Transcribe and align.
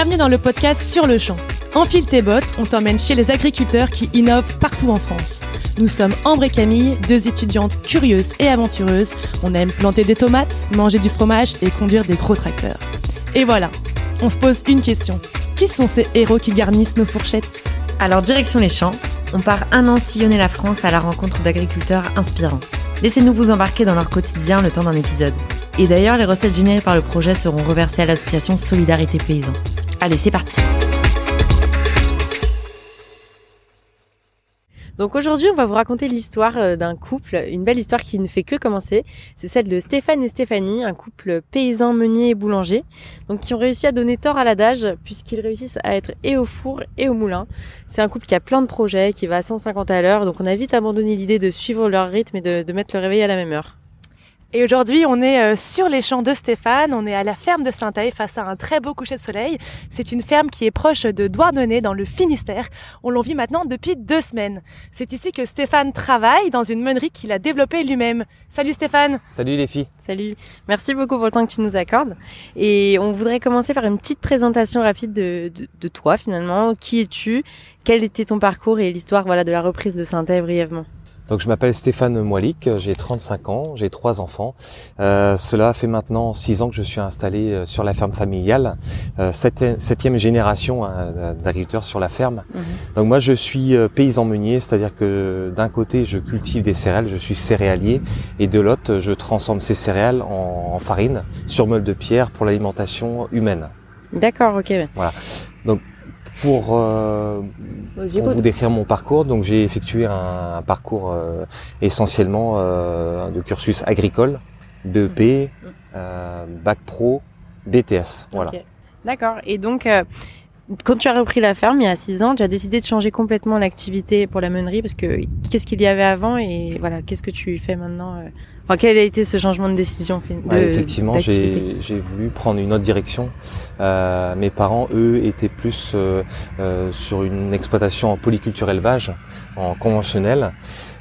Bienvenue 0.00 0.16
dans 0.16 0.28
le 0.28 0.38
podcast 0.38 0.80
Sur 0.80 1.06
le 1.06 1.18
champ. 1.18 1.36
Enfile 1.74 2.06
tes 2.06 2.22
bottes, 2.22 2.54
on 2.56 2.64
t'emmène 2.64 2.98
chez 2.98 3.14
les 3.14 3.30
agriculteurs 3.30 3.90
qui 3.90 4.08
innovent 4.14 4.56
partout 4.56 4.88
en 4.88 4.96
France. 4.96 5.42
Nous 5.76 5.88
sommes 5.88 6.14
Ambre 6.24 6.44
et 6.44 6.48
Camille, 6.48 6.96
deux 7.06 7.28
étudiantes 7.28 7.82
curieuses 7.82 8.32
et 8.38 8.48
aventureuses. 8.48 9.12
On 9.42 9.52
aime 9.52 9.70
planter 9.70 10.02
des 10.02 10.14
tomates, 10.14 10.54
manger 10.74 10.98
du 10.98 11.10
fromage 11.10 11.52
et 11.60 11.68
conduire 11.68 12.06
des 12.06 12.14
gros 12.14 12.34
tracteurs. 12.34 12.78
Et 13.34 13.44
voilà, 13.44 13.70
on 14.22 14.30
se 14.30 14.38
pose 14.38 14.62
une 14.66 14.80
question. 14.80 15.20
Qui 15.54 15.68
sont 15.68 15.86
ces 15.86 16.06
héros 16.14 16.38
qui 16.38 16.54
garnissent 16.54 16.96
nos 16.96 17.04
fourchettes? 17.04 17.62
Alors 17.98 18.22
direction 18.22 18.58
les 18.58 18.70
champs, 18.70 18.92
on 19.34 19.40
part 19.40 19.66
un 19.70 19.86
an 19.86 19.96
sillonner 19.96 20.38
la 20.38 20.48
France 20.48 20.82
à 20.82 20.90
la 20.90 21.00
rencontre 21.00 21.42
d'agriculteurs 21.42 22.04
inspirants. 22.16 22.60
Laissez-nous 23.02 23.34
vous 23.34 23.50
embarquer 23.50 23.84
dans 23.84 23.94
leur 23.94 24.08
quotidien 24.08 24.62
le 24.62 24.70
temps 24.70 24.84
d'un 24.84 24.96
épisode. 24.96 25.34
Et 25.78 25.86
d'ailleurs, 25.86 26.16
les 26.16 26.24
recettes 26.24 26.56
générées 26.56 26.80
par 26.80 26.94
le 26.94 27.02
projet 27.02 27.34
seront 27.34 27.62
reversées 27.64 28.00
à 28.00 28.06
l'association 28.06 28.56
Solidarité 28.56 29.18
Paysan. 29.18 29.52
Allez, 30.02 30.16
c'est 30.16 30.30
parti 30.30 30.60
Donc 34.96 35.14
aujourd'hui, 35.14 35.48
on 35.50 35.54
va 35.54 35.66
vous 35.66 35.74
raconter 35.74 36.08
l'histoire 36.08 36.56
euh, 36.56 36.76
d'un 36.76 36.94
couple, 36.94 37.42
une 37.48 37.64
belle 37.64 37.78
histoire 37.78 38.00
qui 38.00 38.18
ne 38.18 38.26
fait 38.26 38.42
que 38.42 38.56
commencer. 38.56 39.04
C'est 39.34 39.48
celle 39.48 39.68
de 39.68 39.78
Stéphane 39.80 40.22
et 40.22 40.28
Stéphanie, 40.28 40.84
un 40.84 40.94
couple 40.94 41.40
paysan, 41.50 41.92
meunier 41.92 42.30
et 42.30 42.34
boulanger, 42.34 42.84
donc 43.28 43.40
qui 43.40 43.54
ont 43.54 43.58
réussi 43.58 43.86
à 43.86 43.92
donner 43.92 44.16
tort 44.16 44.36
à 44.36 44.44
l'adage 44.44 44.86
puisqu'ils 45.04 45.40
réussissent 45.40 45.78
à 45.84 45.96
être 45.96 46.12
et 46.22 46.36
au 46.36 46.44
four 46.44 46.82
et 46.98 47.08
au 47.08 47.14
moulin. 47.14 47.46
C'est 47.86 48.02
un 48.02 48.08
couple 48.08 48.26
qui 48.26 48.34
a 48.34 48.40
plein 48.40 48.60
de 48.62 48.66
projets, 48.66 49.12
qui 49.14 49.26
va 49.26 49.36
à 49.36 49.42
150 49.42 49.90
à 49.90 50.02
l'heure, 50.02 50.26
donc 50.26 50.40
on 50.40 50.46
a 50.46 50.54
vite 50.54 50.74
abandonné 50.74 51.16
l'idée 51.16 51.38
de 51.38 51.50
suivre 51.50 51.88
leur 51.88 52.08
rythme 52.08 52.36
et 52.36 52.42
de, 52.42 52.62
de 52.62 52.72
mettre 52.72 52.94
le 52.94 53.00
réveil 53.00 53.22
à 53.22 53.26
la 53.26 53.36
même 53.36 53.52
heure. 53.52 53.79
Et 54.52 54.64
aujourd'hui, 54.64 55.04
on 55.06 55.22
est 55.22 55.40
euh, 55.40 55.54
sur 55.54 55.88
les 55.88 56.02
champs 56.02 56.22
de 56.22 56.34
Stéphane, 56.34 56.92
on 56.92 57.06
est 57.06 57.14
à 57.14 57.22
la 57.22 57.36
ferme 57.36 57.62
de 57.62 57.70
Saint-Aï 57.70 58.10
face 58.10 58.36
à 58.36 58.44
un 58.44 58.56
très 58.56 58.80
beau 58.80 58.94
coucher 58.94 59.14
de 59.14 59.20
soleil. 59.20 59.58
C'est 59.90 60.10
une 60.10 60.22
ferme 60.22 60.50
qui 60.50 60.64
est 60.66 60.72
proche 60.72 61.02
de 61.02 61.28
Douarnenez 61.28 61.80
dans 61.80 61.94
le 61.94 62.04
Finistère. 62.04 62.66
On 63.04 63.10
l'en 63.10 63.20
vit 63.20 63.36
maintenant 63.36 63.62
depuis 63.64 63.94
deux 63.94 64.20
semaines. 64.20 64.60
C'est 64.90 65.12
ici 65.12 65.30
que 65.30 65.46
Stéphane 65.46 65.92
travaille 65.92 66.50
dans 66.50 66.64
une 66.64 66.82
meunerie 66.82 67.12
qu'il 67.12 67.30
a 67.30 67.38
développée 67.38 67.84
lui-même. 67.84 68.24
Salut 68.48 68.72
Stéphane 68.72 69.20
Salut 69.28 69.54
les 69.54 69.68
filles 69.68 69.86
Salut 70.00 70.34
Merci 70.66 70.94
beaucoup 70.94 71.14
pour 71.14 71.26
le 71.26 71.30
temps 71.30 71.46
que 71.46 71.52
tu 71.52 71.60
nous 71.60 71.76
accordes. 71.76 72.16
Et 72.56 72.98
on 72.98 73.12
voudrait 73.12 73.38
commencer 73.38 73.72
par 73.72 73.84
une 73.84 73.98
petite 73.98 74.18
présentation 74.18 74.82
rapide 74.82 75.12
de, 75.12 75.52
de, 75.54 75.68
de 75.80 75.88
toi 75.88 76.16
finalement. 76.16 76.74
Qui 76.74 77.02
es-tu? 77.02 77.44
Quel 77.84 78.02
était 78.02 78.24
ton 78.24 78.40
parcours 78.40 78.80
et 78.80 78.90
l'histoire 78.90 79.24
voilà, 79.26 79.44
de 79.44 79.52
la 79.52 79.62
reprise 79.62 79.94
de 79.94 80.02
Saint-Aï 80.02 80.40
brièvement? 80.40 80.86
Donc 81.30 81.38
je 81.40 81.46
m'appelle 81.46 81.72
Stéphane 81.72 82.20
Moilic, 82.20 82.68
j'ai 82.78 82.96
35 82.96 83.48
ans, 83.50 83.76
j'ai 83.76 83.88
trois 83.88 84.20
enfants. 84.20 84.56
Euh, 84.98 85.36
cela 85.36 85.72
fait 85.72 85.86
maintenant 85.86 86.34
six 86.34 86.60
ans 86.60 86.68
que 86.68 86.74
je 86.74 86.82
suis 86.82 87.00
installé 87.00 87.52
euh, 87.52 87.66
sur 87.66 87.84
la 87.84 87.94
ferme 87.94 88.10
familiale, 88.10 88.76
euh, 89.20 89.30
septième 89.30 90.18
génération 90.18 90.84
hein, 90.84 91.12
d'agriculteurs 91.40 91.84
sur 91.84 92.00
la 92.00 92.08
ferme. 92.08 92.42
Mhm. 92.52 92.62
Donc 92.96 93.06
moi 93.06 93.20
je 93.20 93.32
suis 93.32 93.76
paysan 93.94 94.24
meunier, 94.24 94.58
c'est-à-dire 94.58 94.92
que 94.92 95.52
d'un 95.54 95.68
côté 95.68 96.04
je 96.04 96.18
cultive 96.18 96.64
des 96.64 96.74
céréales, 96.74 97.06
je 97.06 97.16
suis 97.16 97.36
céréalier, 97.36 98.02
et 98.40 98.48
de 98.48 98.58
l'autre 98.58 98.98
je 98.98 99.12
transforme 99.12 99.60
ces 99.60 99.74
céréales 99.74 100.22
en, 100.22 100.72
en 100.74 100.78
farine 100.80 101.22
sur 101.46 101.68
meule 101.68 101.84
de 101.84 101.92
pierre 101.92 102.32
pour 102.32 102.44
l'alimentation 102.44 103.28
humaine. 103.30 103.68
D'accord, 104.12 104.56
ok. 104.56 104.72
Voilà. 104.96 105.12
Donc 105.64 105.80
pour, 106.42 106.68
euh, 106.70 107.40
pour 107.94 108.30
vous 108.30 108.40
décrire 108.40 108.70
mon 108.70 108.84
parcours, 108.84 109.24
donc 109.24 109.42
j'ai 109.42 109.64
effectué 109.64 110.06
un, 110.06 110.56
un 110.56 110.62
parcours 110.62 111.12
euh, 111.12 111.44
essentiellement 111.82 112.54
euh, 112.56 113.30
de 113.30 113.40
cursus 113.40 113.82
agricole, 113.86 114.40
BEP, 114.84 115.20
mmh. 115.20 115.66
euh, 115.96 116.46
bac 116.64 116.78
pro, 116.86 117.22
BTS, 117.66 118.28
voilà. 118.32 118.50
Okay. 118.50 118.64
D'accord. 119.04 119.36
Et 119.44 119.58
donc, 119.58 119.86
euh, 119.86 120.04
quand 120.84 120.96
tu 120.96 121.08
as 121.08 121.18
repris 121.18 121.40
la 121.40 121.54
ferme 121.54 121.80
il 121.80 121.84
y 121.84 121.88
a 121.88 121.96
six 121.96 122.22
ans, 122.22 122.34
tu 122.34 122.42
as 122.42 122.48
décidé 122.48 122.80
de 122.80 122.86
changer 122.86 123.10
complètement 123.10 123.58
l'activité 123.58 124.26
pour 124.26 124.40
la 124.40 124.50
meunerie 124.50 124.82
parce 124.82 124.94
que 124.94 125.20
qu'est-ce 125.50 125.66
qu'il 125.66 125.80
y 125.80 125.86
avait 125.86 126.04
avant 126.04 126.36
et 126.36 126.76
voilà, 126.78 127.02
qu'est-ce 127.02 127.22
que 127.22 127.30
tu 127.30 127.58
fais 127.58 127.76
maintenant 127.76 128.16
euh, 128.16 128.28
Enfin, 128.70 128.76
quel 128.76 128.98
a 128.98 129.02
été 129.02 129.24
ce 129.24 129.36
changement 129.36 129.68
de 129.68 129.74
décision 129.74 130.22
de, 130.30 130.54
ouais, 130.54 130.62
Effectivement, 130.62 131.18
j'ai 131.18 131.98
voulu 131.98 132.28
prendre 132.28 132.60
une 132.60 132.72
autre 132.72 132.84
direction. 132.84 133.28
Euh, 133.80 134.36
mes 134.36 134.50
parents, 134.50 134.86
eux, 134.94 135.24
étaient 135.24 135.48
plus 135.48 135.90
euh, 135.96 136.22
euh, 136.60 136.92
sur 136.92 137.24
une 137.24 137.52
exploitation 137.52 138.12
en 138.12 138.16
polyculture 138.16 138.70
élevage, 138.70 139.12
en 139.56 139.74
conventionnel. 139.74 140.52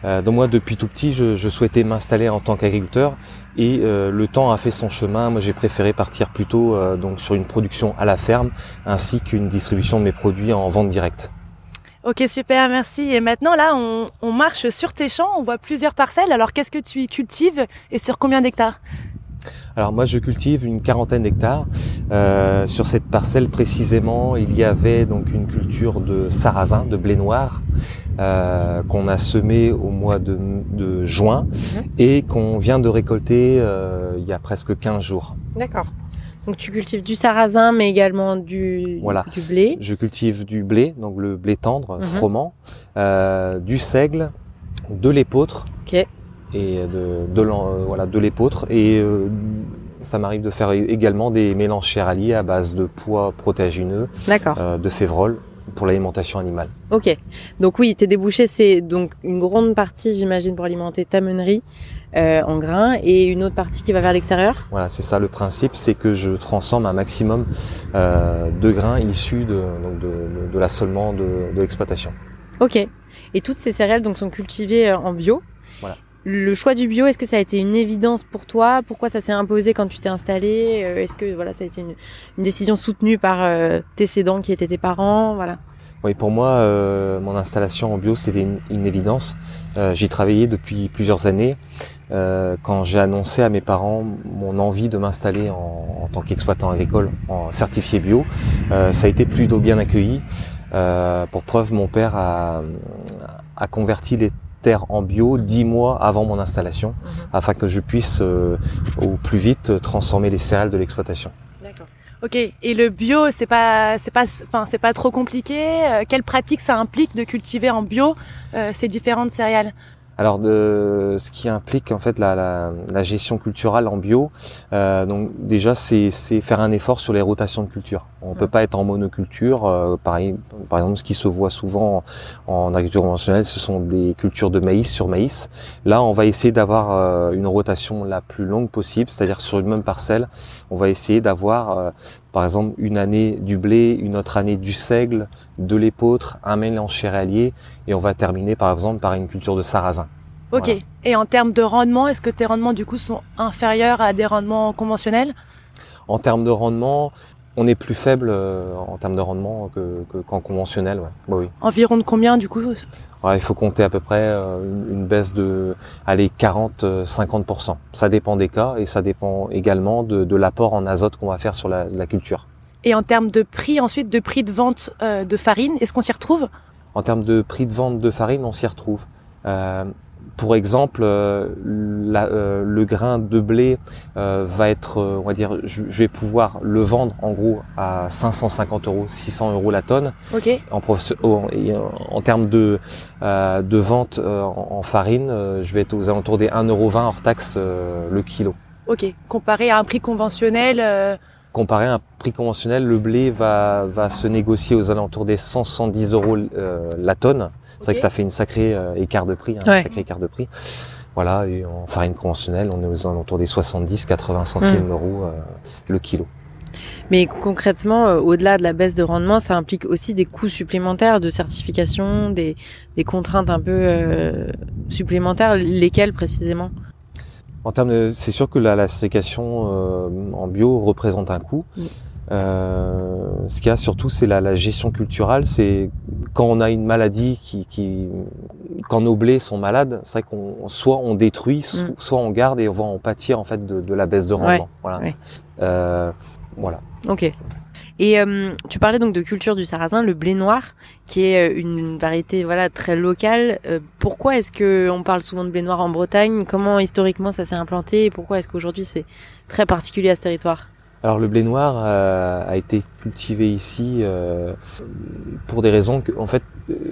Euh, 0.04 0.24
donc 0.24 0.34
moi, 0.34 0.48
depuis 0.48 0.78
tout 0.78 0.88
petit, 0.88 1.14
je, 1.14 1.36
je 1.36 1.48
souhaitais 1.48 1.84
m'installer 1.84 2.28
en 2.28 2.40
tant 2.40 2.56
qu'agriculteur 2.56 3.16
et 3.56 3.82
euh, 3.84 4.10
le 4.10 4.28
temps 4.28 4.52
a 4.52 4.58
fait 4.58 4.72
son 4.72 4.90
chemin. 4.90 5.30
Moi, 5.30 5.40
j'ai 5.40 5.54
préféré 5.54 5.94
partir 5.94 6.30
plutôt 6.30 6.76
euh, 6.76 6.98
donc 6.98 7.22
sur 7.22 7.36
une 7.36 7.46
production 7.46 7.94
à 8.00 8.06
la 8.06 8.18
ferme 8.18 8.50
ainsi 8.88 9.22
qu'une 9.22 9.48
distribution 9.48 10.00
de 10.00 10.06
mes 10.06 10.12
produits 10.12 10.54
en 10.54 10.70
vente 10.70 10.90
directe. 10.90 11.30
Ok, 12.04 12.24
super, 12.28 12.70
merci. 12.70 13.02
Et 13.14 13.20
maintenant, 13.20 13.56
là, 13.56 13.72
on, 13.76 14.08
on, 14.22 14.32
marche 14.32 14.70
sur 14.70 14.94
tes 14.94 15.10
champs, 15.10 15.32
on 15.38 15.44
voit 15.44 15.58
plusieurs 15.58 15.94
parcelles. 15.94 16.32
Alors, 16.32 16.54
qu'est-ce 16.54 16.72
que 16.72 16.80
tu 16.80 17.02
y 17.02 17.08
cultives 17.08 17.66
et 17.92 18.00
sur 18.00 18.18
combien 18.18 18.42
d'hectares? 18.42 18.80
Alors 19.76 19.94
moi 19.94 20.06
je 20.06 20.18
cultive 20.20 20.66
une 20.66 20.82
quarantaine 20.82 21.24
d'hectares. 21.24 21.66
Euh, 22.12 22.68
sur 22.68 22.88
cette 22.88 23.06
parcelle 23.06 23.50
précisément 23.50 24.36
il 24.36 24.54
y 24.54 24.64
avait 24.64 25.06
donc 25.06 25.32
une 25.32 25.48
culture 25.48 26.02
de 26.02 26.30
sarrasin, 26.30 26.86
de 26.86 26.98
blé 26.98 27.16
noir, 27.16 27.62
euh, 28.20 28.84
qu'on 28.84 29.08
a 29.08 29.18
semé 29.18 29.72
au 29.72 29.90
mois 29.90 30.20
de, 30.20 30.38
de 30.72 31.06
juin 31.06 31.44
mmh. 31.44 31.80
et 32.00 32.24
qu'on 32.24 32.58
vient 32.58 32.80
de 32.80 32.90
récolter 32.90 33.58
euh, 33.60 34.16
il 34.18 34.26
y 34.26 34.34
a 34.34 34.40
presque 34.40 34.78
15 34.78 35.02
jours. 35.02 35.36
D'accord. 35.56 35.86
Donc 36.46 36.58
tu 36.58 36.72
cultives 36.72 37.04
du 37.04 37.16
sarrasin, 37.16 37.72
mais 37.72 37.90
également 37.90 38.36
du, 38.36 39.00
voilà. 39.02 39.26
du 39.34 39.42
blé. 39.42 39.78
Je 39.80 39.94
cultive 39.96 40.46
du 40.46 40.64
blé, 40.64 40.96
donc 40.98 41.16
le 41.18 41.36
blé 41.36 41.58
tendre, 41.58 42.00
mmh. 42.00 42.04
froment, 42.04 42.54
euh, 42.98 43.60
du 43.60 43.78
seigle, 43.78 44.32
de 44.90 45.10
l'épeautre. 45.10 45.66
Okay. 45.82 46.08
Et 46.54 46.78
de, 46.78 47.26
de, 47.32 47.42
euh, 47.42 47.84
voilà, 47.86 48.06
de 48.06 48.18
l'épeautre. 48.18 48.66
Et 48.70 48.98
euh, 48.98 49.30
ça 50.00 50.18
m'arrive 50.18 50.42
de 50.42 50.50
faire 50.50 50.72
également 50.72 51.30
des 51.30 51.54
mélanges 51.56 51.94
céréaliers 51.94 52.34
à 52.34 52.44
base 52.44 52.74
de 52.74 52.86
pois 52.86 53.34
protéagineux, 53.34 54.08
de 54.28 54.90
févrole 54.90 55.40
pour 55.76 55.88
l'alimentation 55.88 56.40
animale. 56.40 56.70
Ok. 56.92 57.16
Donc 57.60 57.80
oui, 57.80 57.96
tes 57.96 58.08
débouchés, 58.08 58.48
c'est 58.48 58.82
donc 58.82 59.14
une 59.24 59.40
grande 59.40 59.76
partie, 59.76 60.14
j'imagine, 60.14 60.56
pour 60.56 60.66
alimenter 60.66 61.06
ta 61.06 61.22
meunerie 61.22 61.62
euh, 62.16 62.42
en 62.44 62.58
grains 62.58 62.98
et 63.04 63.24
une 63.26 63.44
autre 63.44 63.56
partie 63.56 63.84
qui 63.84 63.92
va 63.92 64.02
vers 64.02 64.14
l'extérieur? 64.14 64.68
Voilà, 64.72 64.90
c'est 64.90 65.04
ça 65.04 65.20
le 65.20 65.28
principe, 65.28 65.76
c'est 65.76 65.94
que 65.94 66.14
je 66.14 66.32
transforme 66.32 66.86
un 66.86 66.94
maximum 66.94 67.46
euh, 67.96 68.50
de 68.52 68.72
grains 68.72 69.00
issus 69.00 69.46
de, 69.46 69.62
donc 69.84 70.00
de, 70.00 70.08
de, 70.08 70.52
de 70.54 70.60
l'assolement 70.60 71.14
de, 71.14 71.54
de 71.56 71.62
l'exploitation. 71.62 72.12
Ok. 72.60 72.88
Et 73.34 73.42
toutes 73.42 73.60
ces 73.60 73.72
céréales 73.72 74.02
donc 74.02 74.18
sont 74.18 74.30
cultivées 74.30 74.92
en 74.92 75.14
bio? 75.14 75.42
Le 76.26 76.54
choix 76.54 76.76
du 76.76 76.88
bio, 76.88 77.06
est-ce 77.06 77.18
que 77.18 77.26
ça 77.26 77.38
a 77.38 77.40
été 77.40 77.60
une 77.60 77.76
évidence 77.76 78.24
pour 78.24 78.46
toi? 78.46 78.82
Pourquoi 78.86 79.10
ça 79.10 79.22
s'est 79.22 79.32
imposé 79.32 79.74
quand 79.74 79.88
tu 79.88 80.00
t'es 80.00 80.10
installé? 80.10 80.84
Est-ce 80.98 81.16
que 81.16 81.34
voilà, 81.34 81.54
ça 81.54 81.64
a 81.64 81.68
été 81.68 81.82
une, 81.82 81.96
décision 82.38 82.76
soutenue 82.76 83.18
par 83.18 83.42
euh, 83.42 83.80
tes 83.96 84.06
cédants 84.06 84.42
qui 84.42 84.52
étaient 84.52 84.68
tes 84.68 84.78
parents? 84.78 85.36
Voilà. 85.36 85.60
Oui, 86.04 86.14
pour 86.14 86.32
moi, 86.32 86.48
euh, 86.50 87.20
mon 87.20 87.36
installation 87.36 87.94
en 87.94 87.98
bio, 87.98 88.16
c'était 88.16 88.46
une, 88.70 88.86
évidence. 88.86 89.36
Euh, 89.78 89.94
J'y 89.94 90.08
travaillé 90.08 90.48
depuis 90.48 90.90
plusieurs 90.90 91.28
années. 91.28 91.58
Euh, 92.12 92.58
quand 92.64 92.84
j'ai 92.84 93.00
annoncé 93.00 93.44
à 93.44 93.50
mes 93.50 93.62
parents 93.62 94.04
mon 94.26 94.58
envie 94.58 94.90
de 94.90 94.98
m'installer 94.98 95.50
en, 95.50 96.10
tant 96.12 96.22
qu'exploitant 96.22 96.72
agricole 96.72 97.12
en 97.28 97.52
certifié 97.52 98.00
bio, 98.00 98.26
euh, 98.72 98.94
ça 98.94 99.06
a 99.06 99.10
été 99.10 99.26
plutôt 99.26 99.60
bien 99.60 99.78
accueilli. 99.78 100.22
Euh, 100.74 101.28
pour 101.28 101.44
preuve, 101.44 101.72
mon 101.74 101.88
père 101.88 102.16
a 102.16 102.62
converti 103.70 104.18
les 104.18 104.32
terre 104.62 104.86
en 104.90 105.02
bio 105.02 105.38
dix 105.38 105.66
mois 105.66 106.02
avant 106.02 106.26
mon 106.26 106.40
installation, 106.40 106.90
mmh. 106.90 107.08
afin 107.34 107.54
que 107.54 107.68
je 107.68 107.80
puisse 107.80 108.20
euh, 108.22 108.58
au 109.02 109.18
plus 109.18 109.38
vite 109.38 109.82
transformer 109.82 110.30
les 110.30 110.38
céréales 110.38 110.70
de 110.70 110.78
l'exploitation. 110.78 111.32
D'accord. 111.64 111.88
Ok. 112.22 112.36
Et 112.36 112.74
le 112.74 112.90
bio, 112.90 113.32
c'est 113.32 113.46
pas, 113.46 113.98
c'est 113.98 114.12
pas, 114.12 114.26
enfin, 114.48 114.66
c'est 114.70 114.78
pas 114.78 114.94
trop 114.94 115.12
compliqué. 115.12 115.58
Euh, 115.60 116.04
quelle 116.08 116.24
pratique 116.24 116.60
ça 116.60 116.78
implique 116.78 117.16
de 117.16 117.24
cultiver 117.24 117.70
en 117.70 117.82
bio 117.82 118.16
euh, 118.54 118.72
ces 118.74 118.88
différentes 118.88 119.32
céréales? 119.32 119.74
Alors 120.20 120.38
de 120.38 121.16
ce 121.18 121.32
qui 121.32 121.48
implique 121.48 121.94
en 121.94 121.98
fait 121.98 122.20
la, 122.20 122.36
la, 122.36 122.72
la 122.92 123.04
gestion 123.04 123.38
culturelle 123.38 123.88
en 123.88 123.96
bio, 123.96 124.32
euh, 124.74 125.06
donc 125.06 125.30
déjà 125.40 125.76
c'est 125.76 126.12
faire 126.42 126.60
un 126.60 126.74
effort 126.74 127.00
sur 127.00 127.14
les 127.14 127.22
rotations 127.22 127.64
de 127.64 127.70
culture. 127.70 128.06
On 128.22 128.32
ne 128.32 128.36
peut 128.36 128.50
pas 128.50 128.64
être 128.64 128.76
en 128.76 128.84
monoculture. 128.84 129.66
Euh, 129.66 129.96
pareil, 129.96 130.36
par 130.68 130.80
exemple, 130.80 130.98
ce 130.98 131.06
qui 131.06 131.14
se 131.14 131.30
voit 131.30 131.50
souvent 131.50 132.04
en, 132.48 132.54
en, 132.54 132.74
agriculture 132.74 133.02
conventionnelle, 133.02 133.46
ce 133.46 133.62
sont 133.62 133.80
des 133.80 134.14
cultures 134.18 134.50
de 134.50 134.60
maïs 134.60 134.92
sur 134.92 135.08
maïs. 135.08 135.50
Là, 135.86 136.04
on 136.04 136.12
va 136.12 136.26
essayer 136.26 136.52
d'avoir 136.52 136.92
euh, 136.92 137.32
une 137.32 137.48
rotation 137.48 138.04
la 138.04 138.20
plus 138.20 138.44
longue 138.44 138.70
possible, 138.70 139.10
c'est-à-dire 139.10 139.40
sur 139.40 139.60
une 139.60 139.68
même 139.68 139.84
parcelle, 139.84 140.28
on 140.70 140.76
va 140.76 140.90
essayer 140.90 141.22
d'avoir 141.22 141.78
euh, 141.78 141.92
par 142.32 142.44
exemple 142.44 142.76
une 142.78 142.98
année 142.98 143.38
du 143.42 143.58
blé, 143.58 143.98
une 144.00 144.16
autre 144.16 144.38
année 144.38 144.58
du 144.58 144.74
seigle, 144.74 145.28
de 145.58 145.76
l'épeautre, 145.76 146.38
un 146.44 146.56
mélange 146.56 147.00
céréalier, 147.00 147.54
et 147.88 147.94
on 147.94 148.00
va 148.00 148.14
terminer 148.14 148.56
par 148.56 148.72
exemple 148.72 149.00
par 149.00 149.14
une 149.14 149.28
culture 149.28 149.56
de 149.56 149.62
sarrasin. 149.62 150.08
Ok. 150.52 150.66
Voilà. 150.66 150.80
Et 151.06 151.16
en 151.16 151.26
termes 151.26 151.54
de 151.54 151.62
rendement, 151.62 152.08
est-ce 152.08 152.22
que 152.22 152.30
tes 152.30 152.46
rendements 152.46 152.74
du 152.74 152.86
coup 152.86 152.98
sont 152.98 153.22
inférieurs 153.38 154.02
à 154.02 154.14
des 154.14 154.26
rendements 154.26 154.74
conventionnels? 154.74 155.34
En 156.08 156.18
termes 156.18 156.44
de 156.44 156.50
rendement, 156.50 157.12
On 157.62 157.68
est 157.68 157.76
plus 157.76 157.94
faible 157.96 158.30
euh, 158.32 158.74
en 158.88 158.98
termes 158.98 159.16
de 159.18 159.22
rendement 159.22 159.70
que, 159.76 160.04
que- 160.12 160.20
qu'en 160.20 160.40
conventionnel. 160.40 161.00
Ouais. 161.00 161.10
Bah 161.28 161.36
oui. 161.40 161.50
Environ 161.60 161.98
de 161.98 162.04
combien 162.04 162.38
du 162.38 162.48
coup 162.48 162.62
il 163.34 163.42
faut 163.42 163.54
compter 163.54 163.84
à 163.84 163.90
peu 163.90 164.00
près 164.00 164.22
euh, 164.22 164.64
une, 164.64 164.94
une 165.00 165.06
baisse 165.06 165.34
de 165.34 165.76
allez 166.08 166.32
40-50%. 166.40 167.76
Ça 167.94 168.08
dépend 168.10 168.38
des 168.38 168.48
cas 168.50 168.76
et 168.78 168.86
ça 168.86 169.02
dépend 169.02 169.50
également 169.52 170.04
de, 170.04 170.24
de 170.24 170.36
l'apport 170.38 170.74
en 170.74 170.86
azote 170.86 171.18
qu'on 171.18 171.28
va 171.28 171.38
faire 171.38 171.54
sur 171.56 171.68
la, 171.70 171.86
la 171.86 172.08
culture. 172.08 172.48
Et 172.86 172.96
en 172.96 173.04
termes 173.04 173.30
de 173.30 173.44
prix 173.44 173.80
ensuite, 173.82 174.10
de 174.10 174.20
prix 174.20 174.44
de 174.44 174.52
vente 174.54 174.92
euh, 175.02 175.26
de 175.26 175.38
farine, 175.38 175.74
est-ce 175.82 175.92
qu'on 175.92 176.02
s'y 176.02 176.14
retrouve? 176.14 176.48
En 176.96 177.04
termes 177.04 177.24
de 177.24 177.42
prix 177.42 177.66
de 177.66 177.74
vente 177.74 178.00
de 178.00 178.10
farine, 178.12 178.46
on 178.46 178.54
s'y 178.54 178.68
retrouve. 178.68 179.06
Euh, 179.46 179.84
pour 180.40 180.56
exemple, 180.56 181.02
euh, 181.04 181.50
la- 181.66 182.28
euh, 182.28 182.64
le 182.66 182.86
grain 182.86 183.20
de 183.20 183.42
blé 183.42 183.78
euh, 184.16 184.46
va 184.48 184.70
être, 184.70 184.98
on 185.02 185.22
va 185.28 185.34
dire, 185.34 185.58
je, 185.66 185.84
je 185.90 186.00
vais 186.00 186.08
pouvoir 186.08 186.60
le 186.62 186.82
vendre 186.82 187.14
en 187.22 187.34
gros 187.34 187.60
à 187.76 188.08
550 188.10 188.88
euros, 188.88 189.04
600 189.08 189.52
euros 189.52 189.70
la 189.70 189.82
tonne. 189.82 190.14
Ok. 190.34 190.50
En, 190.72 190.78
en, 191.24 191.48
en- 192.12 192.22
termes 192.22 192.48
de, 192.48 192.80
euh, 193.22 193.62
de 193.62 193.78
vente 193.78 194.18
euh, 194.20 194.42
en, 194.44 194.68
en 194.78 194.82
farine, 194.82 195.30
euh, 195.30 195.62
je 195.62 195.74
vais 195.74 195.82
être 195.82 195.94
aux 195.94 196.10
alentours 196.10 196.38
des 196.38 196.48
1,20 196.48 196.70
euros 196.70 196.92
hors 196.96 197.22
taxe 197.22 197.56
euh, 197.58 198.08
le 198.10 198.22
kilo. 198.24 198.56
Ok. 198.88 199.14
Comparé 199.28 199.70
à 199.70 199.78
un 199.78 199.84
prix 199.84 200.00
conventionnel. 200.00 200.80
euh, 200.80 201.18
Comparé 201.52 201.86
à 201.88 201.96
un 201.96 202.00
prix 202.20 202.32
conventionnel, 202.32 202.86
le 202.86 202.98
blé 202.98 203.30
va, 203.30 203.86
va 203.92 204.08
se 204.08 204.28
négocier 204.28 204.76
aux 204.78 204.90
alentours 204.90 205.26
des 205.26 205.36
170 205.36 206.14
euros 206.14 206.38
euh, 206.56 206.90
la 206.98 207.16
tonne. 207.16 207.50
C'est 207.80 207.86
vrai 207.86 207.94
que 207.96 208.00
ça 208.02 208.10
fait 208.10 208.22
une 208.22 208.30
sacrée 208.30 208.74
euh, 208.74 208.94
écart 208.96 209.26
de 209.26 209.36
prix, 209.36 209.58
hein, 209.58 209.64
Ouais. 209.66 209.80
un 209.80 209.82
sacré 209.84 210.02
écart 210.02 210.20
de 210.20 210.28
prix. 210.28 210.48
Voilà, 211.16 211.48
et 211.48 211.66
en 211.66 211.88
farine 211.88 212.14
conventionnelle, 212.14 212.70
on 212.74 212.82
est 212.84 212.88
aux 212.88 213.08
alentours 213.08 213.38
des 213.40 213.46
70-80 213.46 214.46
centimes 214.46 214.88
d'euros 214.88 215.24
euh, 215.26 215.32
le 215.88 216.00
kilo. 216.00 216.28
Mais 217.12 217.26
concrètement, 217.26 218.06
euh, 218.08 218.20
au-delà 218.20 218.58
de 218.58 218.64
la 218.64 218.74
baisse 218.74 218.94
de 218.96 219.04
rendement, 219.04 219.40
ça 219.40 219.58
implique 219.58 219.86
aussi 219.86 220.14
des 220.14 220.26
coûts 220.26 220.50
supplémentaires 220.50 221.20
de 221.20 221.30
certification, 221.30 222.30
des, 222.30 222.56
des 222.96 223.04
contraintes 223.04 223.50
un 223.50 223.60
peu 223.60 223.72
euh, 223.74 224.48
supplémentaires, 224.88 225.56
lesquelles 225.56 226.14
précisément? 226.14 226.70
En 227.64 227.72
termes 227.72 227.90
de, 227.90 228.12
c'est 228.14 228.32
sûr 228.32 228.48
que 228.50 228.60
la, 228.60 228.76
la 228.76 228.88
sécation 228.88 229.64
en 230.34 230.48
bio 230.48 230.80
représente 230.80 231.30
un 231.32 231.40
coût. 231.40 231.66
Euh, 232.32 233.28
ce 233.48 233.60
qu'il 233.62 233.68
y 233.70 233.72
a 233.72 233.76
surtout, 233.76 234.10
c'est 234.10 234.26
la, 234.28 234.40
la 234.42 234.56
gestion 234.56 234.92
culturelle. 234.92 235.46
C'est 235.46 235.90
quand 236.34 236.46
on 236.46 236.62
a 236.62 236.70
une 236.70 236.86
maladie 236.86 237.40
qui, 237.42 237.66
qui 237.66 238.08
quand 238.84 239.02
nos 239.02 239.16
blés 239.16 239.40
sont 239.40 239.58
malades, 239.58 240.02
c'est 240.04 240.20
vrai 240.20 240.24
qu'on 240.30 240.68
soit 240.70 240.98
on 240.98 241.16
détruit, 241.16 241.60
Mm. 241.60 241.94
soit 241.98 242.20
on 242.20 242.30
garde 242.32 242.60
et 242.60 242.68
on 242.70 242.74
va 242.74 242.84
en 242.84 242.98
pâtir 243.00 243.40
en 243.40 243.44
fait 243.44 243.66
de, 243.66 243.82
de 243.82 243.94
la 243.94 244.06
baisse 244.06 244.28
de 244.28 244.34
rendement. 244.34 244.52
Ouais, 244.66 244.68
Voilà. 244.84 245.00
ouais. 245.00 245.14
Euh, 245.62 246.12
voilà. 246.58 246.80
Ok. 247.08 247.32
Et 248.02 248.18
euh, 248.20 248.52
tu 248.70 248.80
parlais 248.80 248.98
donc 249.00 249.14
de 249.14 249.22
culture 249.22 249.58
du 249.58 249.66
sarrasin, 249.66 250.02
le 250.04 250.14
blé 250.14 250.34
noir, 250.34 250.62
qui 251.06 251.26
est 251.26 251.50
euh, 251.50 251.60
une 251.60 251.98
variété 251.98 252.44
voilà 252.46 252.70
très 252.70 252.96
locale. 252.96 253.60
Euh, 253.66 253.80
pourquoi 254.00 254.38
est-ce 254.38 254.52
que 254.54 254.90
on 254.90 255.04
parle 255.04 255.22
souvent 255.22 255.44
de 255.44 255.50
blé 255.50 255.62
noir 255.62 255.82
en 255.82 255.90
Bretagne? 255.90 256.46
Comment 256.46 256.80
historiquement 256.80 257.32
ça 257.34 257.44
s'est 257.44 257.56
implanté? 257.56 258.06
Et 258.06 258.10
pourquoi 258.10 258.40
est-ce 258.40 258.48
qu'aujourd'hui 258.48 258.86
c'est 258.86 259.04
très 259.50 259.66
particulier 259.66 260.10
à 260.12 260.16
ce 260.16 260.22
territoire? 260.22 260.70
Alors 261.02 261.18
le 261.18 261.28
blé 261.28 261.44
noir 261.44 261.76
euh, 261.78 262.44
a 262.46 262.58
été 262.58 262.84
cultivé 263.02 263.50
ici 263.54 264.00
euh, 264.02 264.54
pour 265.48 265.62
des 265.62 265.72
raisons 265.72 266.02
que, 266.02 266.12
en 266.18 266.28
fait, 266.28 266.44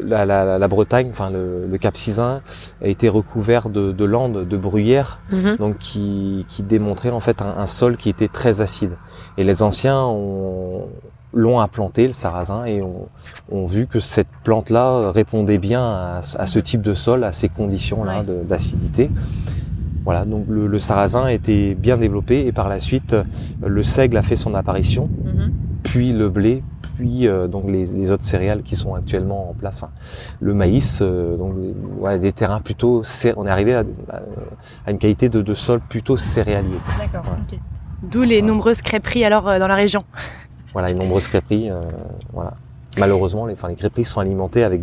la, 0.01 0.25
la, 0.25 0.57
la 0.57 0.67
Bretagne, 0.69 1.09
enfin 1.11 1.29
le, 1.29 1.67
le 1.67 1.77
Cap 1.77 1.97
Sizun, 1.97 2.41
a 2.81 2.87
été 2.87 3.09
recouvert 3.09 3.69
de, 3.69 3.91
de 3.91 4.05
landes, 4.05 4.47
de 4.47 4.57
bruyères, 4.57 5.19
donc 5.59 5.77
qui, 5.77 6.45
qui 6.47 6.63
démontraient 6.63 7.09
en 7.09 7.19
fait 7.19 7.41
un, 7.41 7.55
un 7.57 7.65
sol 7.65 7.97
qui 7.97 8.09
était 8.09 8.29
très 8.29 8.61
acide. 8.61 8.93
Et 9.37 9.43
les 9.43 9.61
anciens 9.61 10.01
ont 10.01 10.87
l'ont 11.33 11.59
implanté 11.59 12.07
le 12.07 12.13
sarrasin 12.13 12.63
et 12.63 12.81
ont, 12.81 13.09
ont 13.51 13.65
vu 13.65 13.85
que 13.85 13.99
cette 13.99 14.29
plante-là 14.45 15.11
répondait 15.11 15.57
bien 15.57 15.81
à, 15.83 16.21
à 16.37 16.45
ce 16.45 16.57
type 16.57 16.81
de 16.81 16.93
sol, 16.93 17.25
à 17.25 17.33
ces 17.33 17.49
conditions-là 17.49 18.21
Ouais. 18.21 18.35
d'acidité. 18.45 19.11
Voilà, 20.07 20.23
donc 20.23 20.45
le, 20.47 20.67
le 20.67 20.79
sarrasin 20.79 21.27
était 21.27 21.75
bien 21.75 21.97
développé 21.97 22.47
et 22.47 22.53
par 22.53 22.69
la 22.69 22.79
suite 22.79 23.13
le 23.61 23.83
seigle 23.83 24.15
a 24.15 24.21
fait 24.23 24.37
son 24.37 24.55
apparition, 24.55 25.09
puis 25.83 26.13
le 26.13 26.29
blé, 26.29 26.59
puis 26.95 27.27
euh, 27.27 27.49
donc 27.49 27.69
les, 27.69 27.87
les 27.87 28.11
autres 28.13 28.23
céréales 28.23 28.63
qui 28.63 28.77
sont 28.77 28.95
actuellement 28.95 29.49
en 29.49 29.53
place. 29.53 29.75
Enfin, 29.83 29.91
le 30.39 30.53
maïs, 30.53 30.99
euh, 31.01 31.35
donc 31.35 31.55
ouais, 31.99 32.19
des 32.19 32.31
terrains 32.31 32.61
plutôt, 32.61 33.03
on 33.35 33.45
est 33.45 33.49
arrivé 33.49 33.75
à, 33.75 33.83
une 34.89 34.97
qualité 34.97 35.27
de, 35.27 35.41
de 35.41 35.53
sol 35.53 35.81
plutôt 35.89 36.15
céréalier. 36.15 36.79
D'accord. 36.97 37.25
D'où 38.01 38.21
les 38.21 38.41
nombreuses 38.41 38.81
crêperies 38.81 39.25
alors 39.25 39.49
euh, 39.49 39.59
dans 39.59 39.67
la 39.67 39.75
région. 39.75 40.05
Voilà, 40.71 40.91
une 40.91 40.99
nombreuse 40.99 41.27
crêperies. 41.27 41.69
euh, 41.69 41.81
voilà. 42.31 42.53
Malheureusement, 42.97 43.45
les, 43.45 43.55
enfin, 43.55 43.67
les 43.67 43.75
crêperies 43.75 44.05
sont 44.05 44.21
alimentées 44.21 44.63
avec 44.63 44.81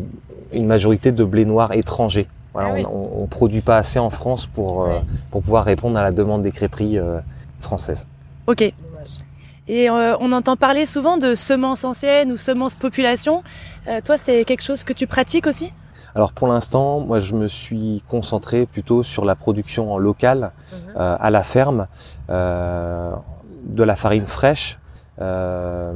une 0.52 0.66
majorité 0.66 1.12
de 1.12 1.24
blé 1.24 1.46
noir 1.46 1.72
étranger. 1.72 2.26
Voilà, 2.54 2.68
Ah 2.70 2.74
oui. 2.74 2.84
on, 2.86 3.20
on, 3.20 3.22
on 3.24 3.26
produit 3.26 3.60
pas 3.60 3.76
assez 3.76 3.98
en 3.98 4.10
France 4.10 4.46
pour 4.46 4.84
euh, 4.84 4.88
Ouais. 4.88 5.02
pour 5.30 5.42
pouvoir 5.42 5.64
répondre 5.64 5.98
à 5.98 6.02
la 6.02 6.12
demande 6.12 6.42
des 6.42 6.52
crêperies 6.52 6.98
euh, 6.98 7.18
françaises. 7.60 8.06
Ok. 8.46 8.62
Et 9.66 9.88
euh, 9.90 10.14
on 10.20 10.30
entend 10.32 10.56
parler 10.56 10.86
souvent 10.86 11.16
de 11.16 11.34
semences 11.34 11.84
anciennes 11.84 12.30
ou 12.30 12.36
semences 12.36 12.74
population. 12.74 13.42
Euh, 13.88 14.00
toi, 14.02 14.16
c'est 14.16 14.44
quelque 14.44 14.62
chose 14.62 14.84
que 14.84 14.92
tu 14.92 15.06
pratiques 15.06 15.46
aussi? 15.46 15.72
Alors 16.14 16.32
pour 16.32 16.46
l'instant, 16.46 17.00
moi 17.00 17.18
je 17.18 17.34
me 17.34 17.48
suis 17.48 18.04
concentré 18.08 18.66
plutôt 18.66 19.02
sur 19.02 19.24
la 19.24 19.34
production 19.34 19.92
en 19.92 19.98
local, 19.98 20.52
euh, 20.96 21.16
à 21.18 21.30
la 21.30 21.42
ferme, 21.42 21.88
euh, 22.30 23.10
de 23.64 23.82
la 23.82 23.96
farine 23.96 24.26
fraîche, 24.26 24.78
euh, 25.20 25.92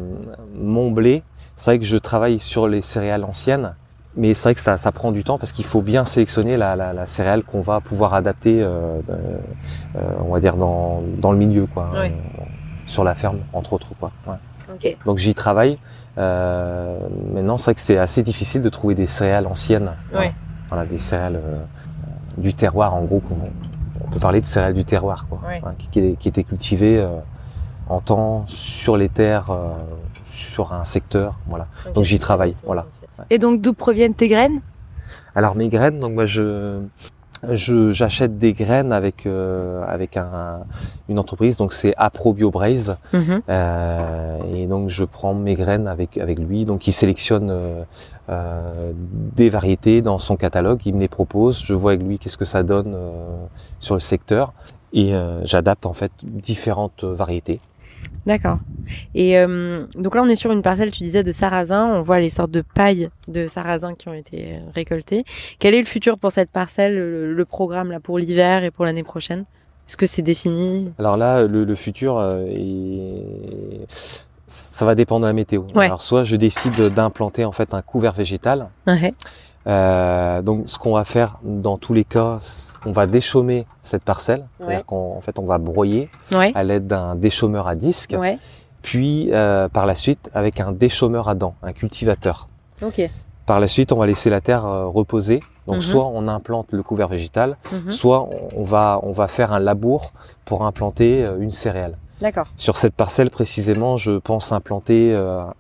mon 0.57 0.91
blé. 0.91 1.23
C'est 1.55 1.71
vrai 1.71 1.79
que 1.79 1.85
je 1.85 1.97
travaille 1.99 2.41
sur 2.41 2.67
les 2.67 2.83
céréales 2.83 3.23
anciennes, 3.23 3.75
mais 4.19 4.35
c'est 4.35 4.43
vrai 4.43 4.55
que 4.55 4.61
ça, 4.61 4.77
ça 4.77 4.93
prend 4.93 5.13
du 5.13 5.25
temps 5.25 5.39
parce 5.39 5.53
qu'il 5.53 5.65
faut 5.65 5.81
bien 5.81 6.05
sélectionner 6.05 6.57
la, 6.57 6.77
la, 6.77 6.93
la 6.93 7.07
céréale 7.07 7.45
qu'on 7.45 7.61
va 7.61 7.81
pouvoir 7.81 8.15
adapter, 8.15 8.61
euh, 8.61 9.01
euh, 9.09 9.39
euh, 9.97 10.01
on 10.21 10.33
va 10.33 10.41
dire 10.41 10.57
dans, 10.57 11.03
dans 11.19 11.33
le 11.33 11.39
milieu, 11.39 11.67
quoi, 11.67 11.91
euh, 11.95 12.09
sur 12.85 13.05
la 13.05 13.15
ferme 13.15 13.39
entre 13.53 13.73
autres, 13.73 13.95
quoi. 13.99 14.11
Ouais. 14.27 14.35
Ok. 14.75 14.97
Donc 15.07 15.19
j'y 15.19 15.35
travaille. 15.35 15.79
Euh, 16.19 16.99
maintenant, 17.33 17.57
c'est 17.57 17.67
vrai 17.67 17.75
que 17.75 17.81
c'est 17.81 17.97
assez 17.97 18.23
difficile 18.23 18.61
de 18.61 18.69
trouver 18.69 18.95
des 18.95 19.07
céréales 19.07 19.47
anciennes. 19.47 19.93
Voilà, 20.69 20.85
des 20.85 20.99
céréales 20.99 21.41
du 22.37 22.53
terroir, 22.53 22.95
en 22.95 23.05
gros. 23.05 23.23
On 24.05 24.11
peut 24.11 24.21
parler 24.21 24.41
de 24.43 24.47
céréales 24.47 24.75
du 24.75 24.85
terroir, 24.85 25.27
quoi. 25.29 25.41
Hein, 25.47 25.75
qui, 25.79 26.29
étaient 26.29 26.45
cultivées 26.45 27.07
en 27.89 28.01
temps 28.01 28.45
sur 28.47 28.97
les 28.97 29.09
terres, 29.09 29.51
euh, 29.51 29.73
sur 30.25 30.73
un 30.73 30.85
secteur. 30.85 31.39
Voilà. 31.47 31.67
Donc 31.95 32.05
j'y 32.05 32.19
travaille, 32.19 32.55
voilà. 32.65 32.85
Et 33.31 33.39
donc 33.39 33.61
d'où 33.61 33.73
proviennent 33.73 34.15
tes 34.15 34.29
graines? 34.29 34.61
Alors 35.35 35.57
mes 35.57 35.69
graines, 35.69 36.01
donc 36.01 36.15
moi 36.15 36.25
je 36.27 36.77
j'achète 37.53 38.37
des 38.37 38.53
graines 38.53 38.93
avec 38.93 39.27
euh, 39.27 39.85
avec 39.87 40.17
un, 40.17 40.61
une 41.09 41.19
entreprise 41.21 41.57
donc 41.57 41.73
c'est 41.73 41.95
Aprobio 41.97 42.51
Braise 42.51 42.97
Mhm. 43.13 43.43
Euh, 43.49 44.39
et 44.55 44.67
donc 44.67 44.89
je 44.89 45.05
prends 45.05 45.35
mes 45.35 45.55
graines 45.55 45.87
avec 45.87 46.19
avec 46.19 46.39
lui. 46.39 46.65
Donc 46.65 46.87
il 46.87 46.93
sélectionne 46.93 47.51
euh, 48.29 48.93
des 49.37 49.51
variétés 49.51 50.03
dans 50.03 50.19
son 50.19 50.37
catalogue, 50.37 50.81
il 50.85 50.95
me 50.95 51.01
les 51.01 51.09
propose. 51.09 51.63
Je 51.65 51.75
vois 51.75 51.93
avec 51.93 52.05
lui 52.05 52.19
qu'est-ce 52.19 52.37
que 52.37 52.45
ça 52.45 52.63
donne 52.63 52.97
sur 53.79 53.95
le 53.95 54.01
secteur 54.01 54.53
et 54.93 55.13
j'adapte 55.45 55.87
en 55.87 55.93
fait 55.93 56.13
différentes 56.23 57.05
variétés. 57.05 57.61
D'accord. 58.27 58.59
Et 59.15 59.39
euh, 59.39 59.87
donc 59.97 60.15
là, 60.15 60.23
on 60.23 60.29
est 60.29 60.37
sur 60.37 60.51
une 60.53 60.63
parcelle, 60.63 60.91
tu 60.91 61.03
disais, 61.03 61.23
de 61.23 61.33
sarrasin. 61.33 61.87
On 61.87 62.03
voit 62.03 62.21
les 62.21 62.29
sortes 62.29 62.51
de 62.51 62.63
pailles 62.63 63.09
de 63.29 63.47
sarrasin 63.47 63.95
qui 63.95 64.09
ont 64.09 64.15
été 64.15 64.55
euh, 64.55 64.59
récoltées. 64.75 65.25
Quel 65.59 65.75
est 65.75 65.81
le 65.81 65.87
futur 65.87 66.19
pour 66.19 66.33
cette 66.33 66.51
parcelle, 66.51 66.95
le, 66.95 67.35
le 67.35 67.45
programme 67.45 67.91
là 67.91 68.01
pour 68.01 68.19
l'hiver 68.19 68.65
et 68.65 68.71
pour 68.71 68.85
l'année 68.85 69.03
prochaine? 69.03 69.45
Est-ce 69.87 69.97
que 69.97 70.07
c'est 70.07 70.23
défini? 70.23 70.93
Alors 70.99 71.17
là, 71.17 71.45
le, 71.45 71.65
le 71.65 71.75
futur, 71.75 72.19
euh, 72.19 72.45
est- 72.49 73.87
ça 74.47 74.85
va 74.87 74.95
dépendre 74.95 75.23
de 75.23 75.27
la 75.27 75.33
météo. 75.35 75.63
Ouais. 75.75 75.87
Alors 75.87 76.03
soit 76.03 76.25
je 76.25 76.37
décide 76.37 76.81
d'implanter 76.95 77.45
en 77.45 77.53
fait 77.53 77.75
un 77.75 77.83
couvert 77.83 78.13
végétal. 78.13 78.69
Ouais. 78.87 79.13
Euh, 79.67 80.41
donc 80.43 80.63
ce 80.67 80.79
qu'on 80.79 80.95
va 80.95 81.05
faire 81.05 81.39
dans 81.43 81.77
tous 81.77 81.93
les 81.93 82.05
cas, 82.05 82.39
on 82.87 82.93
va 82.93 83.07
déchaumer 83.07 83.67
cette 83.83 84.03
parcelle. 84.03 84.47
C'est-à-dire 84.59 84.79
Ouais. 84.79 84.85
qu'en 84.87 85.15
en 85.17 85.21
fait 85.21 85.39
on 85.39 85.45
va 85.45 85.59
broyer 85.59 86.09
Ouais. 86.33 86.53
à 86.55 86.63
l'aide 86.65 86.87
d'un 86.87 87.15
déchaumeur 87.17 87.69
à 87.69 87.75
disque. 87.75 88.15
Ouais. 88.19 88.39
Puis 88.83 89.29
euh, 89.33 89.69
par 89.69 89.85
la 89.87 89.95
suite 89.95 90.31
avec 90.35 90.61
un 90.61 90.73
déchaumeur 90.73 91.29
à 91.29 91.35
dents, 91.35 91.55
un 91.63 91.73
cultivateur. 91.73 92.49
Ok. 92.83 93.03
Par 93.45 93.61
la 93.61 93.69
suite, 93.69 93.93
on 93.93 93.97
va 93.97 94.07
laisser 94.07 94.29
la 94.31 94.41
terre 94.43 94.67
euh, 94.67 94.87
reposer. 94.87 95.41
Donc 95.67 95.77
Mhm. 95.77 95.83
soit 95.83 96.07
on 96.07 96.29
implante 96.29 96.73
le 96.73 96.83
couvert 96.83 97.09
végétal, 97.09 97.57
Mhm. 97.73 97.91
soit 97.91 98.29
on- 98.57 98.63
va 98.65 99.01
on 99.03 99.13
va 99.13 99.27
faire 99.29 99.53
un 99.53 99.59
labour 99.59 100.13
pour 100.45 100.65
implanter 100.65 101.25
euh, 101.25 101.39
une 101.41 101.51
céréale. 101.51 101.97
D'accord. 102.21 102.47
Sur 102.57 102.77
cette 102.77 102.95
parcelle 102.95 103.31
précisément, 103.31 103.97
je 103.97 104.13
pense 104.19 104.51
implanter 104.53 105.15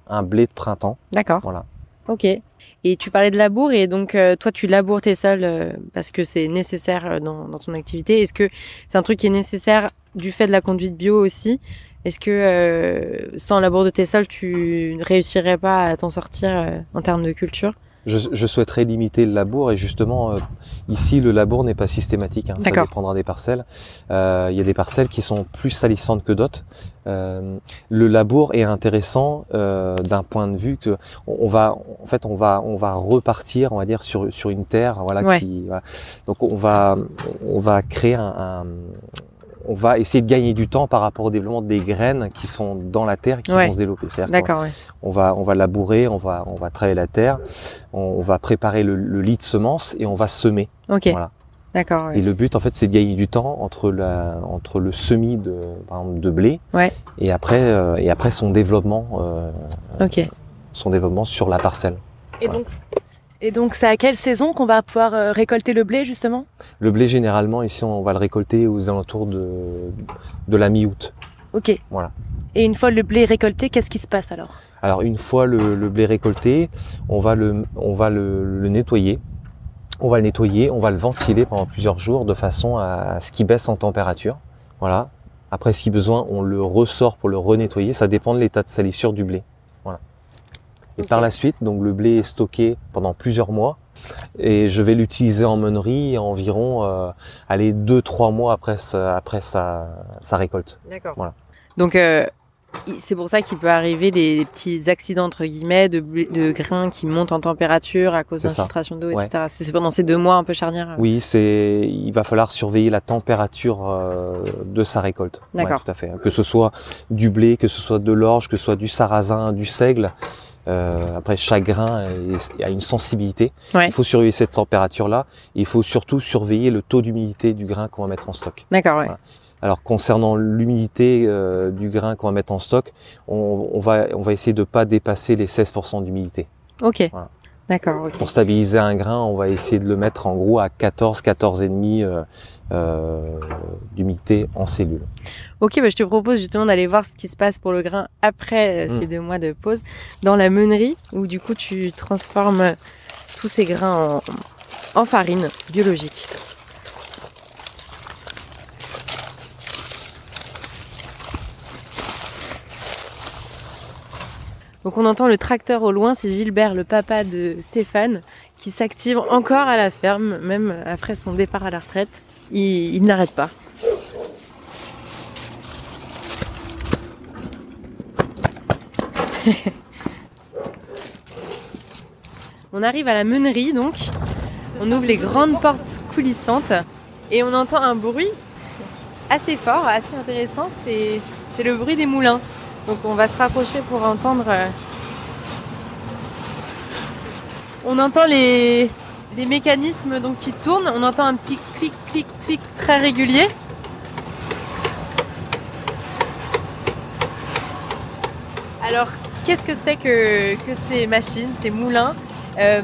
un 0.08 0.22
blé 0.24 0.46
de 0.46 0.52
printemps. 0.52 0.96
D'accord. 1.12 1.38
Voilà. 1.42 1.64
Ok. 2.08 2.26
Et 2.84 2.96
tu 2.96 3.10
parlais 3.10 3.30
de 3.30 3.36
labour 3.36 3.72
et 3.72 3.86
donc 3.86 4.14
euh, 4.14 4.36
toi 4.36 4.52
tu 4.52 4.66
laboures 4.66 5.00
tes 5.00 5.14
sols 5.14 5.44
euh, 5.44 5.72
parce 5.92 6.10
que 6.10 6.24
c'est 6.24 6.48
nécessaire 6.48 7.06
euh, 7.06 7.20
dans, 7.20 7.58
ton 7.58 7.74
activité. 7.74 8.22
Est-ce 8.22 8.32
que 8.32 8.48
c'est 8.88 8.98
un 8.98 9.02
truc 9.02 9.18
qui 9.18 9.26
est 9.26 9.30
nécessaire 9.30 9.90
du 10.14 10.32
fait 10.32 10.46
de 10.46 10.52
la 10.52 10.60
conduite 10.60 10.96
bio 10.96 11.18
aussi? 11.18 11.60
Est-ce 12.04 12.20
que 12.20 13.28
sans 13.36 13.60
labour 13.60 13.84
de 13.84 13.90
tes 13.90 14.06
sols, 14.06 14.28
tu 14.28 14.94
ne 14.96 15.04
réussirais 15.04 15.58
pas 15.58 15.86
à 15.86 15.96
t'en 15.96 16.08
sortir 16.08 16.84
en 16.94 17.02
termes 17.02 17.24
de 17.24 17.32
culture? 17.32 17.74
Je, 18.06 18.18
je, 18.32 18.46
souhaiterais 18.46 18.84
limiter 18.84 19.26
le 19.26 19.32
labour 19.32 19.72
et 19.72 19.76
justement 19.76 20.32
euh, 20.32 20.38
ici 20.88 21.20
le 21.20 21.32
labour 21.32 21.64
n'est 21.64 21.74
pas 21.74 21.86
systématique, 21.86 22.50
hein, 22.50 22.56
ça 22.60 22.70
dépendra 22.70 23.14
des 23.14 23.22
parcelles. 23.24 23.64
Euh, 24.10 24.48
il 24.50 24.56
y 24.56 24.60
a 24.60 24.64
des 24.64 24.74
parcelles 24.74 25.08
qui 25.08 25.22
sont 25.22 25.44
plus 25.44 25.70
salissantes 25.70 26.24
que 26.24 26.32
d'autres. 26.32 26.64
Euh, 27.06 27.56
le 27.88 28.08
labour 28.08 28.54
est 28.54 28.62
intéressant 28.62 29.46
euh, 29.54 29.96
d'un 29.96 30.22
point 30.22 30.46
de 30.48 30.56
vue 30.56 30.76
que 30.76 30.96
on 31.26 31.48
va 31.48 31.74
en 32.02 32.06
fait 32.06 32.26
on 32.26 32.34
va 32.34 32.62
on 32.64 32.76
va 32.76 32.92
repartir 32.92 33.72
on 33.72 33.78
va 33.78 33.86
dire 33.86 34.02
sur 34.02 34.32
sur 34.32 34.50
une 34.50 34.66
terre 34.66 35.02
voilà 35.04 35.38
qui 35.38 35.64
voilà. 35.66 35.82
donc 36.26 36.42
on 36.42 36.56
va 36.56 36.98
on 37.46 37.60
va 37.60 37.80
créer 37.80 38.14
un, 38.14 38.34
un 38.36 38.66
on 39.66 39.74
va 39.74 39.98
essayer 39.98 40.22
de 40.22 40.26
gagner 40.26 40.54
du 40.54 40.68
temps 40.68 40.86
par 40.86 41.00
rapport 41.00 41.26
au 41.26 41.30
développement 41.30 41.62
des 41.62 41.80
graines 41.80 42.30
qui 42.32 42.46
sont 42.46 42.74
dans 42.74 43.04
la 43.04 43.16
terre 43.16 43.42
qui 43.42 43.50
vont 43.50 43.72
se 43.72 43.78
développer. 43.78 44.06
D'accord. 44.28 44.64
On 45.02 45.10
va 45.10 45.34
on 45.36 45.42
va 45.42 45.54
labourer, 45.54 46.08
on 46.08 46.16
va 46.16 46.44
on 46.46 46.54
va 46.54 46.70
travailler 46.70 46.94
la 46.94 47.06
terre, 47.06 47.38
on, 47.92 48.20
va 48.20 48.38
préparer 48.38 48.82
le, 48.82 49.20
lit 49.20 49.36
de 49.36 49.42
semences 49.42 49.96
et 49.98 50.06
on 50.06 50.14
va 50.14 50.28
semer. 50.28 50.68
Ok. 50.88 51.08
Voilà. 51.08 51.30
D'accord. 51.74 52.12
Et 52.12 52.22
le 52.22 52.32
but 52.32 52.56
en 52.56 52.60
fait 52.60 52.74
c'est 52.74 52.86
de 52.86 52.92
gagner 52.92 53.14
du 53.14 53.28
temps 53.28 53.58
entre 53.60 53.90
la 53.90 54.36
entre 54.42 54.80
le 54.80 54.92
semis 54.92 55.36
de 55.36 55.54
par 55.88 56.00
exemple 56.00 56.20
de 56.20 56.30
blé 56.30 56.60
ouais. 56.72 56.90
et 57.18 57.30
après 57.30 57.60
euh, 57.60 57.96
et 57.96 58.10
après 58.10 58.30
son 58.30 58.50
développement. 58.50 59.06
Euh, 59.20 59.50
ok. 60.00 60.28
Son 60.72 60.90
développement 60.90 61.24
sur 61.24 61.48
la 61.48 61.58
parcelle. 61.58 61.96
Et 62.40 62.48
donc 62.48 62.66
et 63.40 63.50
donc, 63.50 63.74
c'est 63.74 63.86
à 63.86 63.96
quelle 63.96 64.16
saison 64.16 64.52
qu'on 64.52 64.66
va 64.66 64.82
pouvoir 64.82 65.14
euh, 65.14 65.32
récolter 65.32 65.72
le 65.72 65.84
blé, 65.84 66.04
justement? 66.04 66.46
Le 66.80 66.90
blé, 66.90 67.08
généralement, 67.08 67.62
ici, 67.62 67.84
on 67.84 68.02
va 68.02 68.12
le 68.12 68.18
récolter 68.18 68.66
aux 68.66 68.88
alentours 68.88 69.26
de, 69.26 69.46
de 70.48 70.56
la 70.56 70.68
mi-août. 70.68 71.14
Ok. 71.52 71.78
Voilà. 71.90 72.10
Et 72.54 72.64
une 72.64 72.74
fois 72.74 72.90
le 72.90 73.02
blé 73.02 73.24
récolté, 73.24 73.70
qu'est-ce 73.70 73.90
qui 73.90 73.98
se 73.98 74.08
passe 74.08 74.32
alors? 74.32 74.54
Alors, 74.82 75.02
une 75.02 75.16
fois 75.16 75.46
le, 75.46 75.74
le, 75.74 75.88
blé 75.88 76.06
récolté, 76.06 76.70
on 77.08 77.20
va, 77.20 77.34
le, 77.34 77.64
on 77.76 77.94
va 77.94 78.10
le, 78.10 78.44
le, 78.44 78.68
nettoyer. 78.68 79.18
On 80.00 80.08
va 80.08 80.18
le 80.18 80.22
nettoyer, 80.22 80.70
on 80.70 80.78
va 80.78 80.90
le 80.90 80.96
ventiler 80.96 81.46
pendant 81.46 81.66
plusieurs 81.66 81.98
jours 81.98 82.24
de 82.24 82.34
façon 82.34 82.78
à 82.78 83.18
ce 83.20 83.32
qu'il 83.32 83.46
baisse 83.46 83.68
en 83.68 83.76
température. 83.76 84.38
Voilà. 84.80 85.10
Après, 85.50 85.72
si 85.72 85.90
besoin, 85.90 86.26
on 86.30 86.42
le 86.42 86.62
ressort 86.62 87.16
pour 87.16 87.28
le 87.28 87.38
renettoyer. 87.38 87.92
Ça 87.92 88.06
dépend 88.06 88.34
de 88.34 88.38
l'état 88.38 88.62
de 88.62 88.68
salissure 88.68 89.12
du 89.12 89.24
blé. 89.24 89.42
Et 90.98 91.02
par 91.02 91.20
la 91.20 91.30
suite, 91.30 91.56
donc 91.62 91.82
le 91.82 91.92
blé 91.92 92.18
est 92.18 92.22
stocké 92.24 92.76
pendant 92.92 93.14
plusieurs 93.14 93.52
mois 93.52 93.78
et 94.38 94.68
je 94.68 94.82
vais 94.82 94.94
l'utiliser 94.94 95.44
en 95.44 95.56
meunerie 95.56 96.18
environ 96.18 96.84
euh, 96.84 97.10
allez 97.48 97.72
deux 97.72 98.02
trois 98.02 98.30
mois 98.30 98.52
après 98.52 98.78
sa, 98.78 99.16
après 99.16 99.40
sa, 99.40 99.88
sa 100.20 100.36
récolte. 100.36 100.78
D'accord. 100.88 101.14
Voilà. 101.16 101.34
Donc 101.76 101.94
euh, 101.94 102.26
c'est 102.98 103.14
pour 103.14 103.28
ça 103.28 103.42
qu'il 103.42 103.58
peut 103.58 103.70
arriver 103.70 104.10
des, 104.10 104.46
petits 104.50 104.90
accidents 104.90 105.24
entre 105.24 105.44
guillemets 105.44 105.88
de, 105.88 106.00
de, 106.00 106.52
grains 106.52 106.90
qui 106.90 107.06
montent 107.06 107.32
en 107.32 107.40
température 107.40 108.14
à 108.14 108.24
cause 108.24 108.42
d'infiltration 108.42 108.96
d'eau, 108.96 109.10
etc. 109.10 109.44
C'est 109.48 109.72
pendant 109.72 109.90
ces 109.90 110.02
deux 110.02 110.16
mois 110.16 110.36
un 110.36 110.44
peu 110.44 110.52
charnières. 110.52 110.96
Oui, 110.98 111.20
c'est 111.20 111.80
il 111.88 112.12
va 112.12 112.24
falloir 112.24 112.52
surveiller 112.52 112.90
la 112.90 113.00
température 113.00 113.88
euh, 113.88 114.42
de 114.64 114.82
sa 114.82 115.00
récolte. 115.00 115.40
D'accord. 115.54 115.82
tout 115.82 115.90
à 115.90 115.94
fait. 115.94 116.12
Que 116.22 116.30
ce 116.30 116.42
soit 116.42 116.70
du 117.10 117.30
blé, 117.30 117.56
que 117.56 117.68
ce 117.68 117.80
soit 117.80 117.98
de 117.98 118.12
l'orge, 118.12 118.48
que 118.48 118.56
ce 118.56 118.64
soit 118.64 118.76
du 118.76 118.88
sarrasin, 118.88 119.52
du 119.52 119.64
seigle. 119.64 120.12
Euh, 120.68 121.16
après, 121.16 121.36
chaque 121.36 121.64
grain 121.64 122.08
a 122.62 122.68
une 122.68 122.80
sensibilité. 122.80 123.52
Il 123.74 123.92
faut 123.92 124.02
surveiller 124.02 124.30
cette 124.30 124.52
température-là. 124.52 125.26
Il 125.54 125.66
faut 125.66 125.82
surtout 125.82 126.20
surveiller 126.20 126.70
le 126.70 126.82
taux 126.82 127.02
d'humidité 127.02 127.54
du 127.54 127.64
grain 127.64 127.88
qu'on 127.88 128.02
va 128.02 128.08
mettre 128.08 128.28
en 128.28 128.32
stock. 128.32 128.66
D'accord. 128.70 128.98
Ouais. 128.98 129.08
Alors 129.60 129.82
concernant 129.82 130.36
l'humidité 130.36 131.24
euh, 131.26 131.70
du 131.70 131.88
grain 131.88 132.14
qu'on 132.14 132.28
va 132.28 132.32
mettre 132.32 132.52
en 132.52 132.58
stock, 132.58 132.92
on, 133.26 133.68
on, 133.72 133.80
va 133.80 134.06
on 134.14 134.20
va 134.20 134.32
essayer 134.32 134.52
de 134.52 134.62
pas 134.62 134.84
dépasser 134.84 135.34
les 135.34 135.46
16% 135.46 136.04
d'humidité. 136.04 136.46
Ok. 136.82 137.10
D'accord. 137.68 138.10
Pour 138.12 138.30
stabiliser 138.30 138.78
un 138.78 138.94
grain, 138.94 139.18
on 139.18 139.36
va 139.36 139.48
essayer 139.48 139.78
de 139.78 139.86
le 139.86 139.96
mettre 139.96 140.26
en 140.26 140.34
gros 140.34 140.58
à 140.58 140.70
14, 140.70 141.20
14 141.20 141.62
et 141.62 141.68
demi 141.68 142.02
euh, 142.02 142.22
euh, 142.72 143.38
d'humidité 143.92 144.48
en 144.54 144.64
cellule. 144.64 145.02
Ok, 145.60 145.78
bah 145.80 145.90
je 145.90 145.96
te 145.96 146.02
propose 146.02 146.38
justement 146.38 146.64
d'aller 146.64 146.86
voir 146.86 147.04
ce 147.04 147.12
qui 147.12 147.28
se 147.28 147.36
passe 147.36 147.58
pour 147.58 147.72
le 147.72 147.82
grain 147.82 148.08
après 148.22 148.86
euh, 148.86 148.88
ces 148.88 149.06
mm. 149.06 149.10
deux 149.10 149.20
mois 149.20 149.38
de 149.38 149.52
pause 149.52 149.80
dans 150.22 150.34
la 150.34 150.48
meunerie 150.48 150.96
où 151.12 151.26
du 151.26 151.40
coup 151.40 151.54
tu 151.54 151.92
transformes 151.92 152.72
tous 153.36 153.48
ces 153.48 153.66
grains 153.66 154.22
en, 154.94 155.00
en 155.00 155.04
farine 155.04 155.48
biologique. 155.70 156.26
Donc 164.88 164.96
on 164.96 165.04
entend 165.04 165.28
le 165.28 165.36
tracteur 165.36 165.82
au 165.82 165.92
loin, 165.92 166.14
c'est 166.14 166.32
Gilbert, 166.32 166.72
le 166.72 166.82
papa 166.82 167.22
de 167.22 167.56
Stéphane, 167.60 168.22
qui 168.56 168.70
s'active 168.70 169.18
encore 169.18 169.68
à 169.68 169.76
la 169.76 169.90
ferme, 169.90 170.38
même 170.38 170.74
après 170.86 171.14
son 171.14 171.34
départ 171.34 171.62
à 171.66 171.70
la 171.70 171.78
retraite. 171.78 172.22
Il, 172.52 173.02
n'arrête 173.02 173.32
pas. 173.32 173.50
on 182.72 182.82
arrive 182.82 183.08
à 183.08 183.14
la 183.14 183.24
meunerie 183.24 183.74
donc. 183.74 183.92
On 184.80 184.90
ouvre 184.90 185.04
les 185.04 185.18
grandes 185.18 185.60
portes 185.60 186.00
coulissantes 186.14 186.72
et 187.30 187.42
on 187.42 187.52
entend 187.52 187.82
un 187.82 187.94
bruit 187.94 188.30
assez 189.28 189.56
fort, 189.56 189.86
assez 189.86 190.16
intéressant. 190.18 190.68
C'est 190.86 191.20
le 191.62 191.76
bruit 191.76 191.96
des 191.96 192.06
moulins. 192.06 192.40
Donc 192.88 193.00
on 193.04 193.14
va 193.14 193.28
se 193.28 193.36
rapprocher 193.36 193.82
pour 193.82 194.02
entendre. 194.02 194.46
Euh, 194.48 194.66
on 197.84 197.98
entend 197.98 198.24
les, 198.24 198.90
mécanismes 199.36 200.18
qui 200.38 200.52
tournent. 200.52 200.90
On 200.96 201.02
entend 201.02 201.26
un 201.26 201.34
petit 201.34 201.58
clic, 201.76 201.92
clic, 202.10 202.26
clic 202.46 202.60
très 202.78 202.96
régulier. 202.96 203.46
Alors, 208.82 209.08
qu'est-ce 209.44 209.66
que 209.66 209.74
c'est 209.74 209.96
que, 209.96 210.56
ces 210.88 211.06
machines, 211.06 211.52
ces 211.52 211.68
moulins? 211.68 212.14
Euh, 212.58 212.80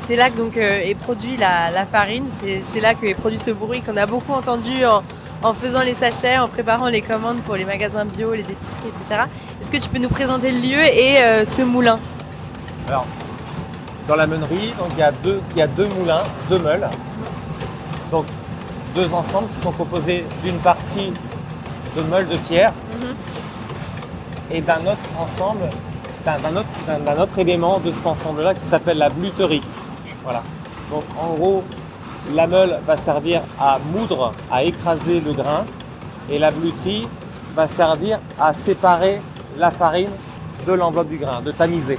C'est 0.00 0.14
là 0.14 0.30
que 0.30 0.40
euh, 0.40 0.88
est 0.88 0.94
produit 0.94 1.36
la, 1.36 1.72
la 1.72 1.84
farine. 1.84 2.26
C'est 2.72 2.80
là 2.80 2.94
que 2.94 3.06
est 3.06 3.14
produit 3.14 3.38
ce 3.38 3.50
bruit 3.50 3.82
qu'on 3.82 3.96
a 3.96 4.06
beaucoup 4.06 4.32
entendu 4.32 4.84
en, 4.84 5.02
en 5.42 5.54
faisant 5.54 5.82
les 5.82 5.94
sachets, 5.94 6.38
en 6.38 6.48
préparant 6.48 6.88
les 6.88 7.02
commandes 7.02 7.40
pour 7.42 7.56
les 7.56 7.64
magasins 7.64 8.04
bio, 8.04 8.32
les 8.32 8.40
épiceries, 8.40 8.88
etc. 8.88 9.22
Est-ce 9.60 9.70
que 9.70 9.76
tu 9.76 9.88
peux 9.88 9.98
nous 9.98 10.08
présenter 10.08 10.50
le 10.50 10.58
lieu 10.58 10.80
et 10.80 11.18
euh, 11.18 11.44
ce 11.44 11.62
moulin? 11.62 11.98
Alors, 12.88 13.06
dans 14.08 14.16
la 14.16 14.26
meunerie, 14.26 14.72
donc 14.78 14.88
il 14.92 14.98
y 14.98 15.02
a 15.02 15.12
deux, 15.12 15.40
il 15.52 15.58
y 15.58 15.62
a 15.62 15.66
deux 15.66 15.88
moulins, 15.88 16.22
deux 16.48 16.58
meules. 16.58 16.88
Donc 18.10 18.26
deux 18.94 19.12
ensembles 19.12 19.48
qui 19.52 19.60
sont 19.60 19.72
composés 19.72 20.24
d'une 20.42 20.58
partie 20.58 21.12
de 21.96 22.02
meules 22.02 22.28
de 22.28 22.36
pierre 22.36 22.72
mhm. 23.00 23.14
et 24.50 24.60
d'un 24.60 24.80
autre 24.80 25.08
ensemble, 25.18 25.62
d'un 26.24 26.56
autre, 26.56 27.20
autre, 27.22 27.38
élément 27.38 27.78
de 27.78 27.92
cet 27.92 28.06
ensemble-là 28.06 28.54
qui 28.54 28.64
s'appelle 28.64 28.98
la 28.98 29.10
bluterie. 29.10 29.62
Voilà. 30.24 30.42
Donc 30.90 31.04
en 31.18 31.34
gros, 31.34 31.64
la 32.34 32.46
meule 32.46 32.78
va 32.86 32.96
servir 32.96 33.42
à 33.60 33.78
moudre, 33.92 34.32
à 34.50 34.62
écraser 34.62 35.20
le 35.20 35.32
grain 35.32 35.64
et 36.30 36.38
la 36.38 36.50
bluterie 36.50 37.06
va 37.54 37.68
servir 37.68 38.18
à 38.38 38.52
séparer 38.52 39.20
la 39.56 39.70
farine 39.70 40.10
de 40.66 40.72
l'enveloppe 40.72 41.08
du 41.08 41.18
grain, 41.18 41.40
de 41.40 41.52
tamiser. 41.52 41.98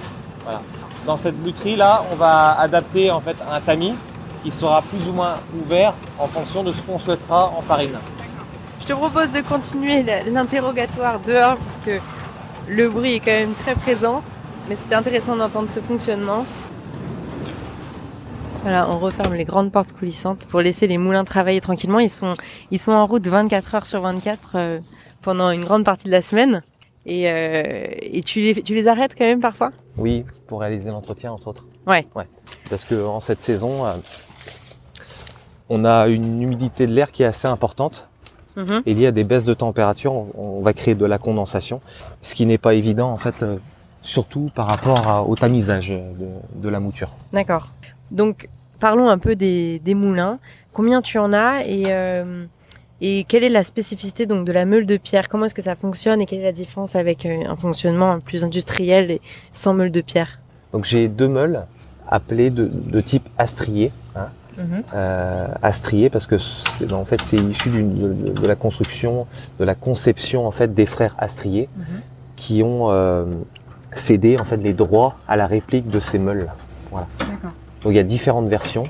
Dans 1.05 1.17
cette 1.17 1.41
bluterie 1.41 1.75
là, 1.75 2.03
on 2.11 2.15
va 2.15 2.59
adapter 2.59 3.09
en 3.11 3.21
fait 3.21 3.35
un 3.49 3.59
tamis 3.61 3.95
qui 4.43 4.51
sera 4.51 4.81
plus 4.81 5.07
ou 5.09 5.13
moins 5.13 5.35
ouvert 5.63 5.93
en 6.19 6.27
fonction 6.27 6.63
de 6.63 6.71
ce 6.71 6.81
qu'on 6.81 6.99
souhaitera 6.99 7.51
en 7.57 7.61
farine. 7.61 7.97
Je 8.81 8.85
te 8.85 8.93
propose 8.93 9.31
de 9.31 9.41
continuer 9.41 10.03
l'interrogatoire 10.25 11.19
dehors 11.19 11.55
puisque 11.55 12.01
le 12.67 12.89
bruit 12.89 13.15
est 13.15 13.19
quand 13.19 13.31
même 13.31 13.53
très 13.53 13.75
présent, 13.75 14.21
mais 14.67 14.75
c'était 14.75 14.95
intéressant 14.95 15.35
d'entendre 15.35 15.69
ce 15.69 15.79
fonctionnement. 15.79 16.45
Voilà, 18.67 18.89
on 18.89 18.99
referme 18.99 19.33
les 19.33 19.45
grandes 19.45 19.71
portes 19.71 19.93
coulissantes 19.93 20.45
pour 20.47 20.59
laisser 20.59 20.87
les 20.87 20.97
moulins 20.97 21.23
travailler 21.23 21.61
tranquillement. 21.61 21.99
Ils 21.99 22.09
sont, 22.09 22.35
ils 22.69 22.79
sont 22.79 22.91
en 22.91 23.05
route 23.05 23.25
24 23.25 23.75
heures 23.75 23.85
sur 23.85 24.01
24 24.01 24.51
euh, 24.55 24.79
pendant 25.21 25.51
une 25.51 25.63
grande 25.63 25.85
partie 25.85 26.07
de 26.07 26.11
la 26.11 26.21
semaine. 26.21 26.61
Et, 27.05 27.31
euh, 27.31 27.61
et 28.01 28.21
tu, 28.23 28.41
les, 28.41 28.61
tu 28.61 28.75
les 28.75 28.89
arrêtes 28.89 29.15
quand 29.17 29.23
même 29.23 29.39
parfois? 29.39 29.69
Oui, 29.95 30.25
pour 30.47 30.59
réaliser 30.59 30.89
l'entretien 30.89 31.31
entre 31.31 31.47
autres. 31.47 31.65
Ouais. 31.85 32.05
ouais. 32.13 32.27
Parce 32.69 32.83
que 32.83 33.05
en 33.05 33.21
cette 33.21 33.39
saison, 33.39 33.85
euh, 33.85 33.93
on 35.69 35.85
a 35.85 36.09
une 36.09 36.41
humidité 36.41 36.87
de 36.87 36.91
l'air 36.91 37.13
qui 37.13 37.23
est 37.23 37.27
assez 37.27 37.47
importante. 37.47 38.09
Mm-hmm. 38.57 38.81
Et 38.85 38.91
il 38.91 38.99
y 38.99 39.07
a 39.07 39.13
des 39.13 39.23
baisses 39.23 39.45
de 39.45 39.53
température, 39.53 40.11
on, 40.37 40.59
va 40.59 40.73
créer 40.73 40.95
de 40.95 41.05
la 41.05 41.17
condensation, 41.17 41.79
ce 42.21 42.35
qui 42.35 42.45
n'est 42.45 42.57
pas 42.57 42.73
évident 42.73 43.09
en 43.13 43.17
fait, 43.17 43.45
surtout 44.01 44.51
par 44.53 44.67
rapport 44.67 45.29
au 45.29 45.37
tamisage 45.37 45.91
de, 45.91 46.27
de 46.55 46.67
la 46.67 46.81
mouture. 46.81 47.11
D'accord. 47.31 47.69
Donc, 48.11 48.49
parlons 48.79 49.09
un 49.09 49.17
peu 49.17 49.35
des, 49.35 49.81
moulins. 49.95 50.39
Combien 50.73 51.01
tu 51.01 51.17
en 51.17 51.33
as 51.33 51.63
et, 51.65 51.85
euh, 51.87 52.45
Et 53.01 53.25
quelle 53.27 53.43
est 53.43 53.49
la 53.49 53.63
spécificité 53.63 54.25
donc 54.25 54.45
de 54.45 54.51
la 54.51 54.65
meule 54.65 54.85
de 54.85 54.97
pierre? 54.97 55.29
Comment 55.29 55.45
est-ce 55.45 55.55
que 55.55 55.61
ça 55.61 55.75
fonctionne 55.75 56.21
et 56.21 56.25
quelle 56.25 56.39
est 56.39 56.43
la 56.43 56.51
différence 56.51 56.95
avec 56.95 57.25
euh, 57.25 57.43
un 57.47 57.55
fonctionnement 57.55 58.19
plus 58.19 58.43
industriel 58.43 59.11
et 59.11 59.21
sans 59.51 59.73
meule 59.73 59.91
de 59.91 60.01
pierre? 60.01 60.39
Donc 60.71 60.85
j'ai 60.85 61.07
deux 61.07 61.27
meules 61.27 61.65
appelées 62.09 62.49
de, 62.49 62.65
de 62.73 63.01
type 63.01 63.27
astrier. 63.37 63.91
Hein. 64.15 64.27
Euh, 64.95 65.47
astrier 65.61 66.09
parce 66.09 66.25
que 66.25 66.39
c'est, 66.39 66.91
en 66.91 67.05
fait 67.05 67.21
c'est 67.23 67.37
issu 67.37 67.69
d'une- 67.69 67.99
de, 68.01 68.31
de 68.41 68.47
la 68.47 68.55
construction, 68.55 69.27
de 69.59 69.63
la 69.65 69.75
conception 69.75 70.47
en 70.47 70.51
fait 70.51 70.73
des 70.73 70.87
frères 70.87 71.13
Astrier 71.19 71.69
qui 72.35 72.63
ont 72.63 72.89
euh, 72.89 73.25
cédé 73.93 74.39
en 74.39 74.45
fait 74.45 74.57
les 74.57 74.73
droits 74.73 75.15
à 75.27 75.35
la 75.35 75.45
réplique 75.45 75.89
de 75.89 75.99
ces 75.99 76.17
meules. 76.17 76.49
Voilà. 76.89 77.05
D'accord. 77.19 77.51
Donc 77.83 77.93
il 77.93 77.95
y 77.95 77.99
a 77.99 78.03
différentes 78.03 78.47
versions. 78.47 78.85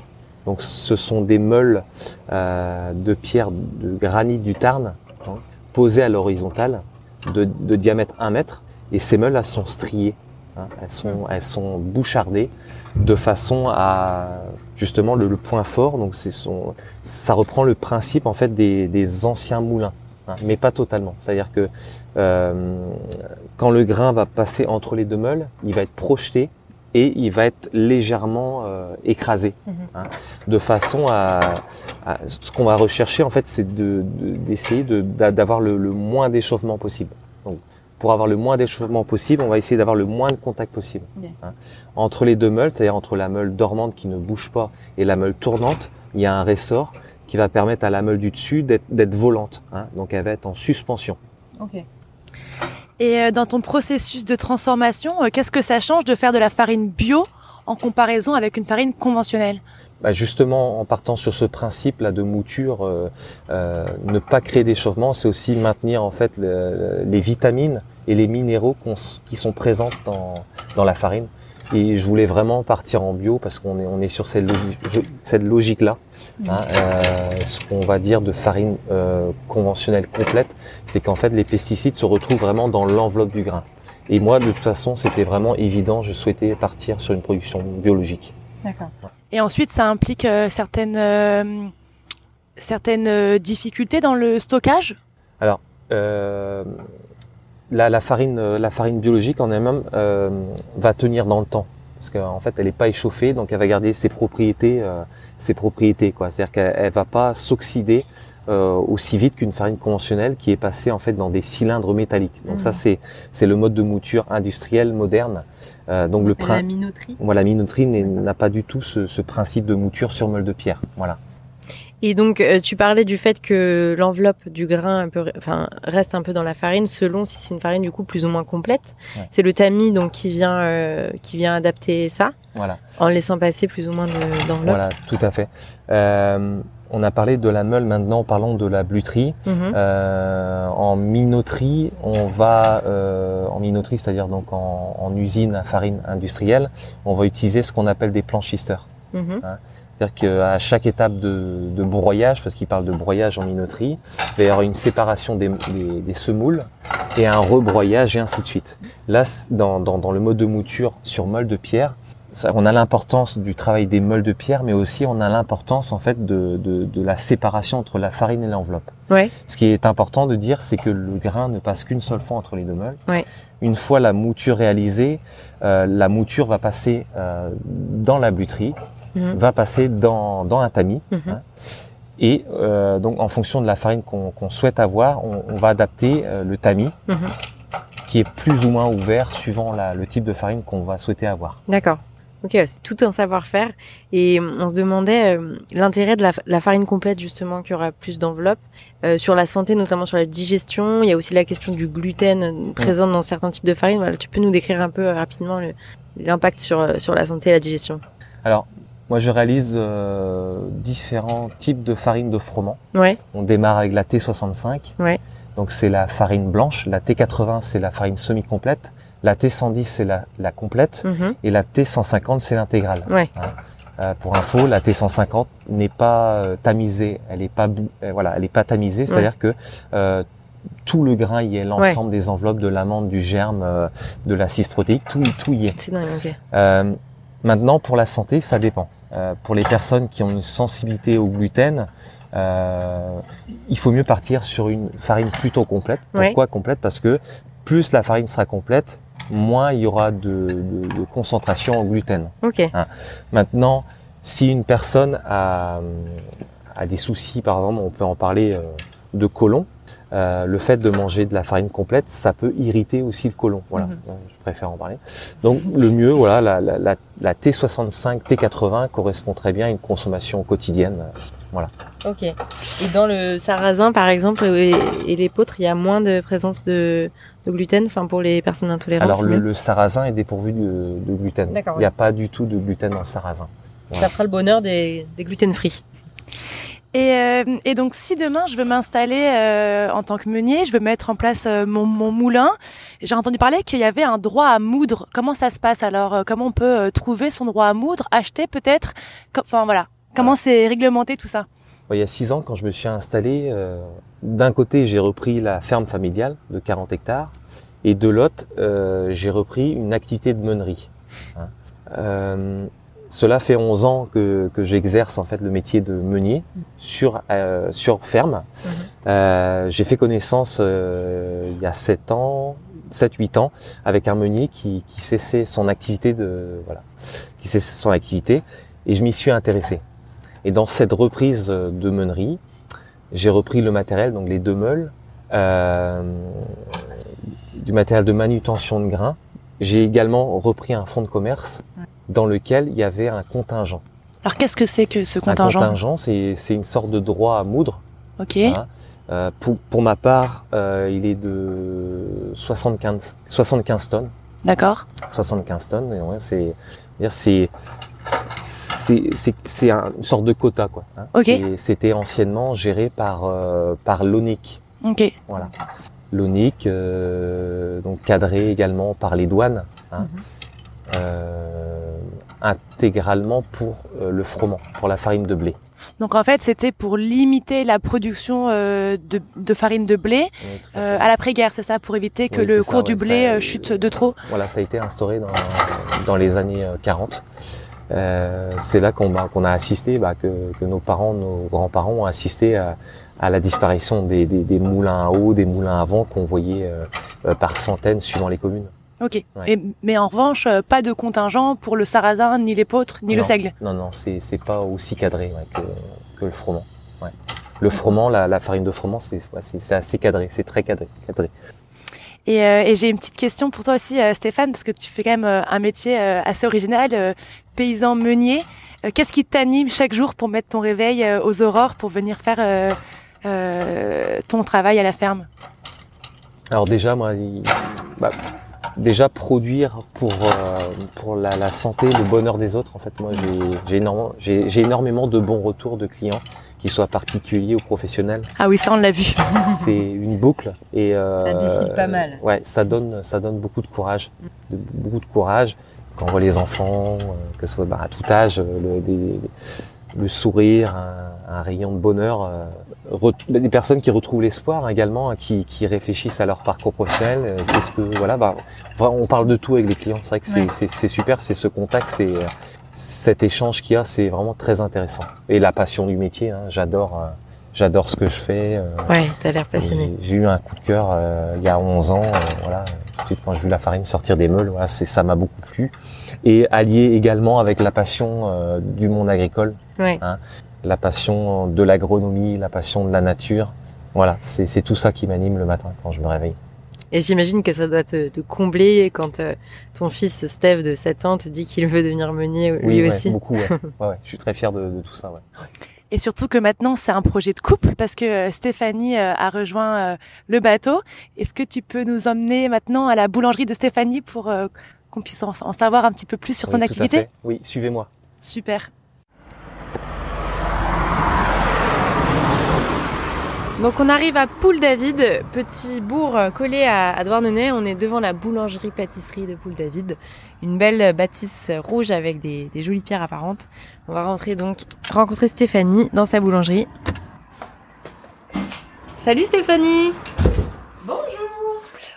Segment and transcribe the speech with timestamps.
[0.46, 1.82] Donc ce sont des meules
[2.32, 4.94] euh, de pierre de granit du Tarn
[5.26, 5.30] hein,
[5.72, 6.80] posées à l'horizontale
[7.34, 10.14] de, de diamètre 1 mètre et ces meules là sont striées.
[10.56, 10.68] hein.
[10.80, 12.48] Elles sont elles sont bouchardées
[12.96, 14.28] de façon à
[14.76, 15.98] justement le, le point fort.
[15.98, 19.92] Donc son ça reprend le principe en fait des, des anciens moulins,
[20.28, 21.14] hein, mais pas totalement.
[21.20, 21.68] C'est-à-dire que
[22.16, 22.78] euh,
[23.58, 26.48] quand le grain va passer entre les deux meules, il va être projeté
[26.94, 29.74] et il va être légèrement euh, écrasé, Mhm.
[29.94, 30.02] hein,
[30.46, 31.40] de façon à,
[32.06, 35.76] à- ce qu'on va rechercher en fait, c'est de- de- d'essayer de, d'a- d'avoir le,
[35.76, 37.10] le moins d'échauffement possible.
[37.44, 37.58] Donc,
[37.98, 41.04] pour avoir le moins d'échauffement possible, on va essayer d'avoir le moins de contact possible
[41.42, 41.52] hein.
[41.96, 45.16] entre les deux meules, c'est-à-dire entre la meule dormante qui ne bouge pas et la
[45.16, 45.90] meule tournante.
[46.14, 46.92] Il y a un ressort
[47.26, 50.46] qui va permettre à la meule du dessus d'être volante, hein, donc elle va être
[50.46, 51.16] en suspension.
[51.60, 51.84] Ok.
[53.00, 56.38] Et euh, dans ton processus de transformation, euh, qu'est-ce que ça change de faire de
[56.38, 57.26] la farine bio
[57.66, 59.60] en comparaison avec une farine conventionnelle?
[60.00, 62.84] Bah, justement, en partant sur ce principe là de mouture,
[63.50, 68.26] euh, ne pas créer d'échauffement, c'est aussi maintenir en fait le- les vitamines et les
[68.28, 68.76] minéraux
[69.26, 70.44] qui sont présents dans,
[70.76, 71.26] dans la farine.
[71.74, 74.78] Et je voulais vraiment partir en bio parce qu'on est, on est sur cette logique,
[74.88, 75.96] je- cette logique là.
[77.44, 80.54] ce qu'on va dire de farine euh, conventionnelle complète,
[80.86, 83.64] c'est qu'en fait les pesticides se retrouvent vraiment dans l'enveloppe du grain.
[84.10, 86.00] Et moi, de toute façon, c'était vraiment évident.
[86.00, 88.32] Je souhaitais partir sur une production biologique.
[88.64, 88.88] D'accord.
[89.32, 91.66] Et ensuite, ça implique euh, certaines euh,
[92.56, 94.96] certaines euh, difficultés dans le stockage?
[95.40, 95.60] Alors,
[95.92, 96.64] euh,
[97.70, 100.30] la, la farine, euh, la farine biologique en elle-même euh,
[100.76, 101.66] va tenir dans le temps
[101.96, 105.02] parce qu'en fait, elle n'est pas échauffée, donc elle va garder ses propriétés, euh,
[105.38, 106.30] ses propriétés, quoi.
[106.30, 108.04] C'est-à-dire qu'elle elle va pas s'oxyder
[108.48, 112.40] euh, aussi vite qu'une farine conventionnelle qui est passée en fait dans des cylindres métalliques.
[112.46, 112.74] Donc ça, Mhm.
[112.74, 112.98] c'est
[113.32, 115.42] c'est le mode de mouture industriel moderne.
[115.88, 117.16] Euh, donc le La minoterie?
[117.18, 120.52] voilà, la minoterie n'a pas du tout ce, ce principe de mouture sur meule de
[120.52, 120.80] pierre.
[120.96, 121.18] Voilà.
[122.00, 126.14] Et donc, euh, tu parlais du fait que l'enveloppe du grain un peu, enfin, reste
[126.14, 128.44] un peu dans la farine, selon si c'est une farine du coup plus ou moins
[128.44, 128.94] complète.
[129.16, 129.28] Ouais.
[129.32, 132.78] C'est le tamis donc qui vient, euh, qui vient adapter ça, Voilà.
[133.00, 134.12] en laissant passer plus ou moins de-
[134.46, 134.64] d'enveloppe.
[134.64, 135.48] Voilà, tout à fait.
[135.90, 139.34] Euh, on a parlé de la meule, maintenant parlons de la bluterie.
[139.46, 139.72] Mhm.
[139.74, 142.82] Euh, en minoterie, on va
[143.50, 146.70] en minoterie, c'est-à-dire donc en, en usine à farine industrielle,
[147.04, 148.86] on va utiliser ce qu'on appelle des planchisteurs.
[149.14, 149.40] Mhm.
[149.98, 154.36] C'est-à-dire qu'à chaque étape de, de broyage, parce qu'il parle de broyage en minoterie, il
[154.36, 156.64] va y avoir une séparation des, des, des semoules
[157.16, 158.78] et un rebroyage et ainsi de suite.
[159.08, 161.94] Là, dans, dans, dans le mode de mouture sur meule de pierre,
[162.32, 165.90] ça, on a l'importance du travail des meules de pierre, mais aussi on a l'importance
[165.90, 168.88] en fait de, de, de la séparation entre la farine et l'enveloppe.
[169.10, 169.30] Ouais.
[169.48, 172.36] Ce qui est important de dire, c'est que le grain ne passe qu'une seule fois
[172.36, 172.96] entre les deux meules.
[173.08, 173.24] Ouais.
[173.60, 175.18] Une fois la mouture réalisée,
[175.62, 178.74] euh, la mouture va passer euh, dans la buterie,
[179.18, 179.36] Mhm.
[179.36, 181.00] va passer dans, dans un tamis.
[181.10, 181.20] Mhm.
[181.28, 181.40] hein.
[182.20, 185.68] et euh, donc, en fonction de la farine qu'on qu'on souhaite avoir, on, on va
[185.68, 187.16] adapter euh, le tamis, Mhm.
[188.06, 191.26] qui est plus ou moins ouvert suivant la- le type de farine qu'on va souhaiter
[191.26, 191.62] avoir.
[191.68, 191.98] D'accord.
[192.44, 193.70] Ok, c'est tout un savoir-faire.
[194.12, 197.90] Et euh, on se demandait euh, l'intérêt de la, la farine complète, justement, qui aura
[197.90, 198.60] plus d'enveloppe,
[199.04, 201.02] euh, sur la santé, notamment sur la digestion.
[201.02, 203.98] Il y a aussi la question du gluten euh, présent dans certains types de farine.
[203.98, 205.60] Voilà, tu peux nous décrire un peu euh, rapidement
[206.16, 208.00] l'impact sur, sur la santé et la digestion
[208.44, 208.66] Alors,
[209.10, 212.76] moi, je réalise euh, différents types de farine de froment.
[212.94, 213.16] Ouais.
[213.34, 214.94] On démarre avec la T65.
[214.98, 215.18] Ouais.
[215.56, 216.86] Donc c'est la farine blanche.
[216.86, 218.92] La T80 c'est la farine semi-complète.
[219.24, 221.02] La T110 c'est la, la complète.
[221.04, 221.34] Mhm.
[221.42, 223.02] Et la T150 c'est l'intégrale.
[223.10, 223.28] Ouais.
[223.98, 227.20] Euh, pour info, la T150 n'est pas euh, tamisée.
[227.28, 227.66] Elle est pas
[228.04, 229.06] euh, voilà, elle est pas tamisée.
[229.06, 229.52] C'est-à-dire que
[229.94, 230.22] euh,
[230.84, 233.90] tout le grain y est, l'ensemble des enveloppes de l'amande, du germe,
[234.26, 235.80] de l'acide protéique, tout, tout y est.
[235.80, 236.34] C'est dingue, ok.
[236.54, 236.92] Euh,
[237.42, 238.88] maintenant, pour la santé, ça dépend.
[239.12, 241.86] Euh, pour les personnes qui ont une sensibilité au gluten,
[242.34, 243.20] euh,
[243.68, 246.00] il faut mieux partir sur une farine plutôt complète.
[246.26, 246.78] Pourquoi complète?
[246.80, 247.18] Parce que
[247.64, 248.98] plus la farine sera complète,
[249.30, 252.28] moins il y aura de, de- de concentration en gluten.
[252.42, 252.60] Ok.
[253.32, 253.84] Maintenant,
[254.22, 255.80] si une personne a,
[256.76, 258.60] a des soucis, par exemple, on peut en parler euh,
[259.14, 259.64] de côlon,
[260.12, 263.62] euh, le fait de manger de la farine complète, ça peut irriter aussi le côlon.
[263.70, 263.96] Voilà, Mhm.
[264.28, 264.96] je préfère en parler.
[265.42, 269.78] Donc le mieux, voilà, la, la, la, la T65, T80 correspond très bien à une
[269.78, 270.94] consommation quotidienne.
[272.04, 272.22] Ok.
[272.22, 272.34] Et
[272.92, 274.72] dans le sarrasin, par exemple, et,
[275.06, 277.10] et l'épeautre, il y a moins de présence de,
[277.46, 279.08] de gluten, enfin pour les personnes intolérantes.
[279.08, 281.48] Alors le, le sarrasin est dépourvu de, de gluten.
[281.54, 283.48] Il n'y a pas du tout de gluten dans le sarrasin.
[283.92, 285.82] Ça fera le bonheur des, des gluten free.
[286.94, 290.72] Et, euh, et donc, si demain je veux m'installer euh, en tant que meunier, je
[290.72, 292.50] veux mettre en place euh, mon, mon moulin,
[293.02, 295.06] j'ai entendu parler qu'il y avait un droit à moudre.
[295.12, 298.94] Comment ça se passe alors Comment on peut trouver son droit à moudre Acheter peut-être?
[299.38, 299.88] Enfin voilà.
[300.16, 301.46] Comment c'est réglementé tout ça?
[301.90, 303.54] Il y a six ans, quand je me suis installé,
[304.22, 307.30] d'un côté, j'ai repris la ferme familiale de 40 hectares,
[307.84, 308.46] et de l'autre,
[309.10, 310.90] j'ai repris une activité de meunerie.
[311.96, 312.66] hein.
[313.10, 316.44] Cela fait 11 ans que, que j'exerce en fait le métier de meunier
[316.76, 318.42] sur euh, sur ferme.
[319.06, 322.56] Euh, j'ai fait connaissance euh, il y a 7 ans,
[322.92, 323.52] 7-8 ans,
[323.84, 326.82] avec un meunier qui, qui cessait son activité de voilà,
[327.38, 328.42] qui cessait son activité,
[328.86, 329.80] et je m'y suis intéressé.
[330.44, 332.38] Et dans cette reprise de meunerie,
[333.12, 334.92] j'ai repris le matériel, donc les deux meules,
[335.32, 336.02] euh,
[337.54, 339.16] du matériel de manutention de grains.
[339.60, 341.62] J'ai également repris un fonds de commerce
[342.08, 343.80] dans lequel il y avait un contingent.
[344.24, 345.60] Alors qu'est-ce que c'est que ce Un contingent?
[345.60, 347.80] contingent, c'est une sorte de droit à moudre.
[348.20, 348.36] Ok.
[348.36, 348.66] Voilà.
[349.10, 354.08] Euh, pour, pour ma part, euh, il est de 75, 75 tonnes.
[354.44, 354.86] D'accord.
[355.10, 355.92] 75 tonnes.
[356.02, 356.54] Ouais, c'est,
[357.08, 357.48] c'est,
[358.42, 360.84] c'est, c'est, c'est un- une sorte de quota quoi.
[360.96, 361.06] hein.
[361.56, 364.60] C'était anciennement géré par euh, par l'ONIC.
[364.84, 365.12] Ok.
[365.26, 365.48] Voilà.
[366.12, 366.66] L'ONIC,
[367.84, 370.20] donc cadré également par les douanes, hein, Mhm.
[370.94, 371.96] Euh,
[372.42, 375.54] intégralement pour euh, le froment, pour la farine de blé.
[376.00, 380.60] Donc en fait, c'était pour limiter la production euh, de, de farine de blé Oui,
[380.74, 383.26] à euh, l'après-guerre, c'est ça, pour éviter que Oui, le ça, cours du ouais, blé
[383.26, 384.14] ça, chute de trop.
[384.28, 385.26] Voilà, ça a été instauré dans,
[386.06, 387.22] dans les années euh, 40.
[387.90, 392.56] Euh, c'est là qu'on a, assisté, bah, que, que nos parents, nos grands-parents ont assisté
[392.56, 392.76] à,
[393.18, 396.70] à la disparition des, des, des moulins à eau, des moulins à vent qu'on voyait
[397.40, 398.66] par centaines suivant les communes.
[399.00, 399.22] Ok.
[399.36, 399.52] Ouais.
[399.52, 403.22] Et, mais en revanche, euh, pas de contingent pour le sarrasin, ni l'épeautre, ni le
[403.22, 403.52] seigle.
[403.60, 405.60] Non, non, c'est c'est pas aussi cadré ouais, que,
[406.18, 406.64] que le froment.
[407.00, 407.10] Ouais.
[407.60, 410.88] Le froment, la, la farine de froment, c'est c'est c'est assez cadré, c'est très cadré.
[411.06, 411.30] cadré.
[412.26, 414.90] Et, euh, et j'ai une petite question pour toi aussi, euh, Stéphane, parce que tu
[414.90, 417.14] fais quand même euh, un métier euh, assez original, euh,
[417.56, 418.44] paysan meunier.
[418.84, 422.36] Euh, Qu'est-ce qui t'anime chaque jour pour mettre ton réveil aux aurores pour venir faire
[422.38, 422.70] euh,
[423.26, 425.26] euh, ton travail à la ferme?
[426.50, 427.42] Alors déjà, moi, il-
[427.98, 428.10] bah,
[428.78, 430.58] déjà produire pour euh,
[430.94, 432.72] pour la, la santé, le bonheur des autres.
[432.74, 436.20] En fait, moi, j'ai j'ai énormément, j'ai j'ai énormément de bons retours de clients,
[436.58, 438.22] qu'ils soient particuliers ou professionnels.
[438.38, 439.02] Ah oui, ça on l'a vu.
[439.64, 442.18] C'est une boucle et euh, Ça défile pas mal.
[442.22, 444.10] Ouais, ça donne ça donne beaucoup de courage,
[444.50, 445.56] de- beaucoup de courage.
[445.96, 447.04] Quand on voit les enfants, euh,
[447.38, 448.44] que ce soit bah, à tout âge, euh,
[448.76, 449.20] le, des-
[449.96, 452.44] le sourire, un, un rayon de bonheur, euh,
[452.92, 457.20] re- des personnes qui retrouvent l'espoir également, hein, qui, qui réfléchissent à leur parcours professionnel.
[457.24, 458.34] euh, Qu'est-ce que voilà, bah,
[458.80, 459.98] on parle de tout avec les clients.
[460.02, 460.88] C'est vrai que c'est Ouais.
[460.88, 462.26] super, c'est ce contact, c'est euh,
[462.72, 465.04] cet échange qu'il y a, c'est vraiment très intéressant.
[465.28, 467.06] Et la passion du métier, hein, j'adore, euh,
[467.54, 468.60] j'adore ce que je fais.
[468.88, 469.94] Ouais, t'as l'air passionné.
[470.00, 472.02] j'ai eu un coup de cœur euh, il y a 11 ans,
[472.42, 472.64] voilà,
[472.98, 475.14] tout de suite quand j'ai vu la farine sortir des meules, voilà, c'est ça m'a
[475.16, 475.72] beaucoup plu
[476.28, 479.98] et allié également avec la passion euh, du monde agricole, Ouais.
[480.64, 483.52] la passion de l'agronomie, la passion de la nature.
[483.94, 486.34] Voilà, c'est tout ça qui m'anime le matin quand je me réveille.
[486.92, 489.34] Et j'imagine que ça doit te, te combler quand euh,
[489.78, 492.88] ton fils Steve de 7 ans te dit qu'il veut devenir meunier lui Oui, ouais,
[492.88, 493.10] aussi.
[493.10, 493.34] beaucoup.
[493.34, 493.48] Ouais.
[493.80, 495.10] Ouais, ouais, je suis très fier de, de tout ça.
[495.10, 495.20] Ouais.
[495.90, 499.30] Et surtout que maintenant c'est un projet de couple parce que euh, Stéphanie euh, a
[499.30, 499.96] rejoint euh,
[500.28, 500.80] le bateau.
[501.16, 504.48] Est-ce que tu peux nous emmener maintenant à la boulangerie de Stéphanie pour euh,
[504.98, 507.10] qu'on puisse en, en savoir un petit peu plus sur son Oui, activité fait.
[507.24, 507.88] Oui, suivez-moi.
[508.20, 508.70] Super.
[513.60, 517.50] Donc on arrive à Poule David, petit bourg collé à, à Douarnenez.
[517.50, 519.96] On est devant la boulangerie-pâtisserie de Poule David.
[520.42, 523.48] Une belle bâtisse rouge avec des, des jolies pierres apparentes.
[523.88, 524.58] On va rentrer donc
[524.90, 526.68] rencontrer Stéphanie dans sa boulangerie.
[528.96, 529.92] Salut Stéphanie
[530.84, 531.27] Bonjour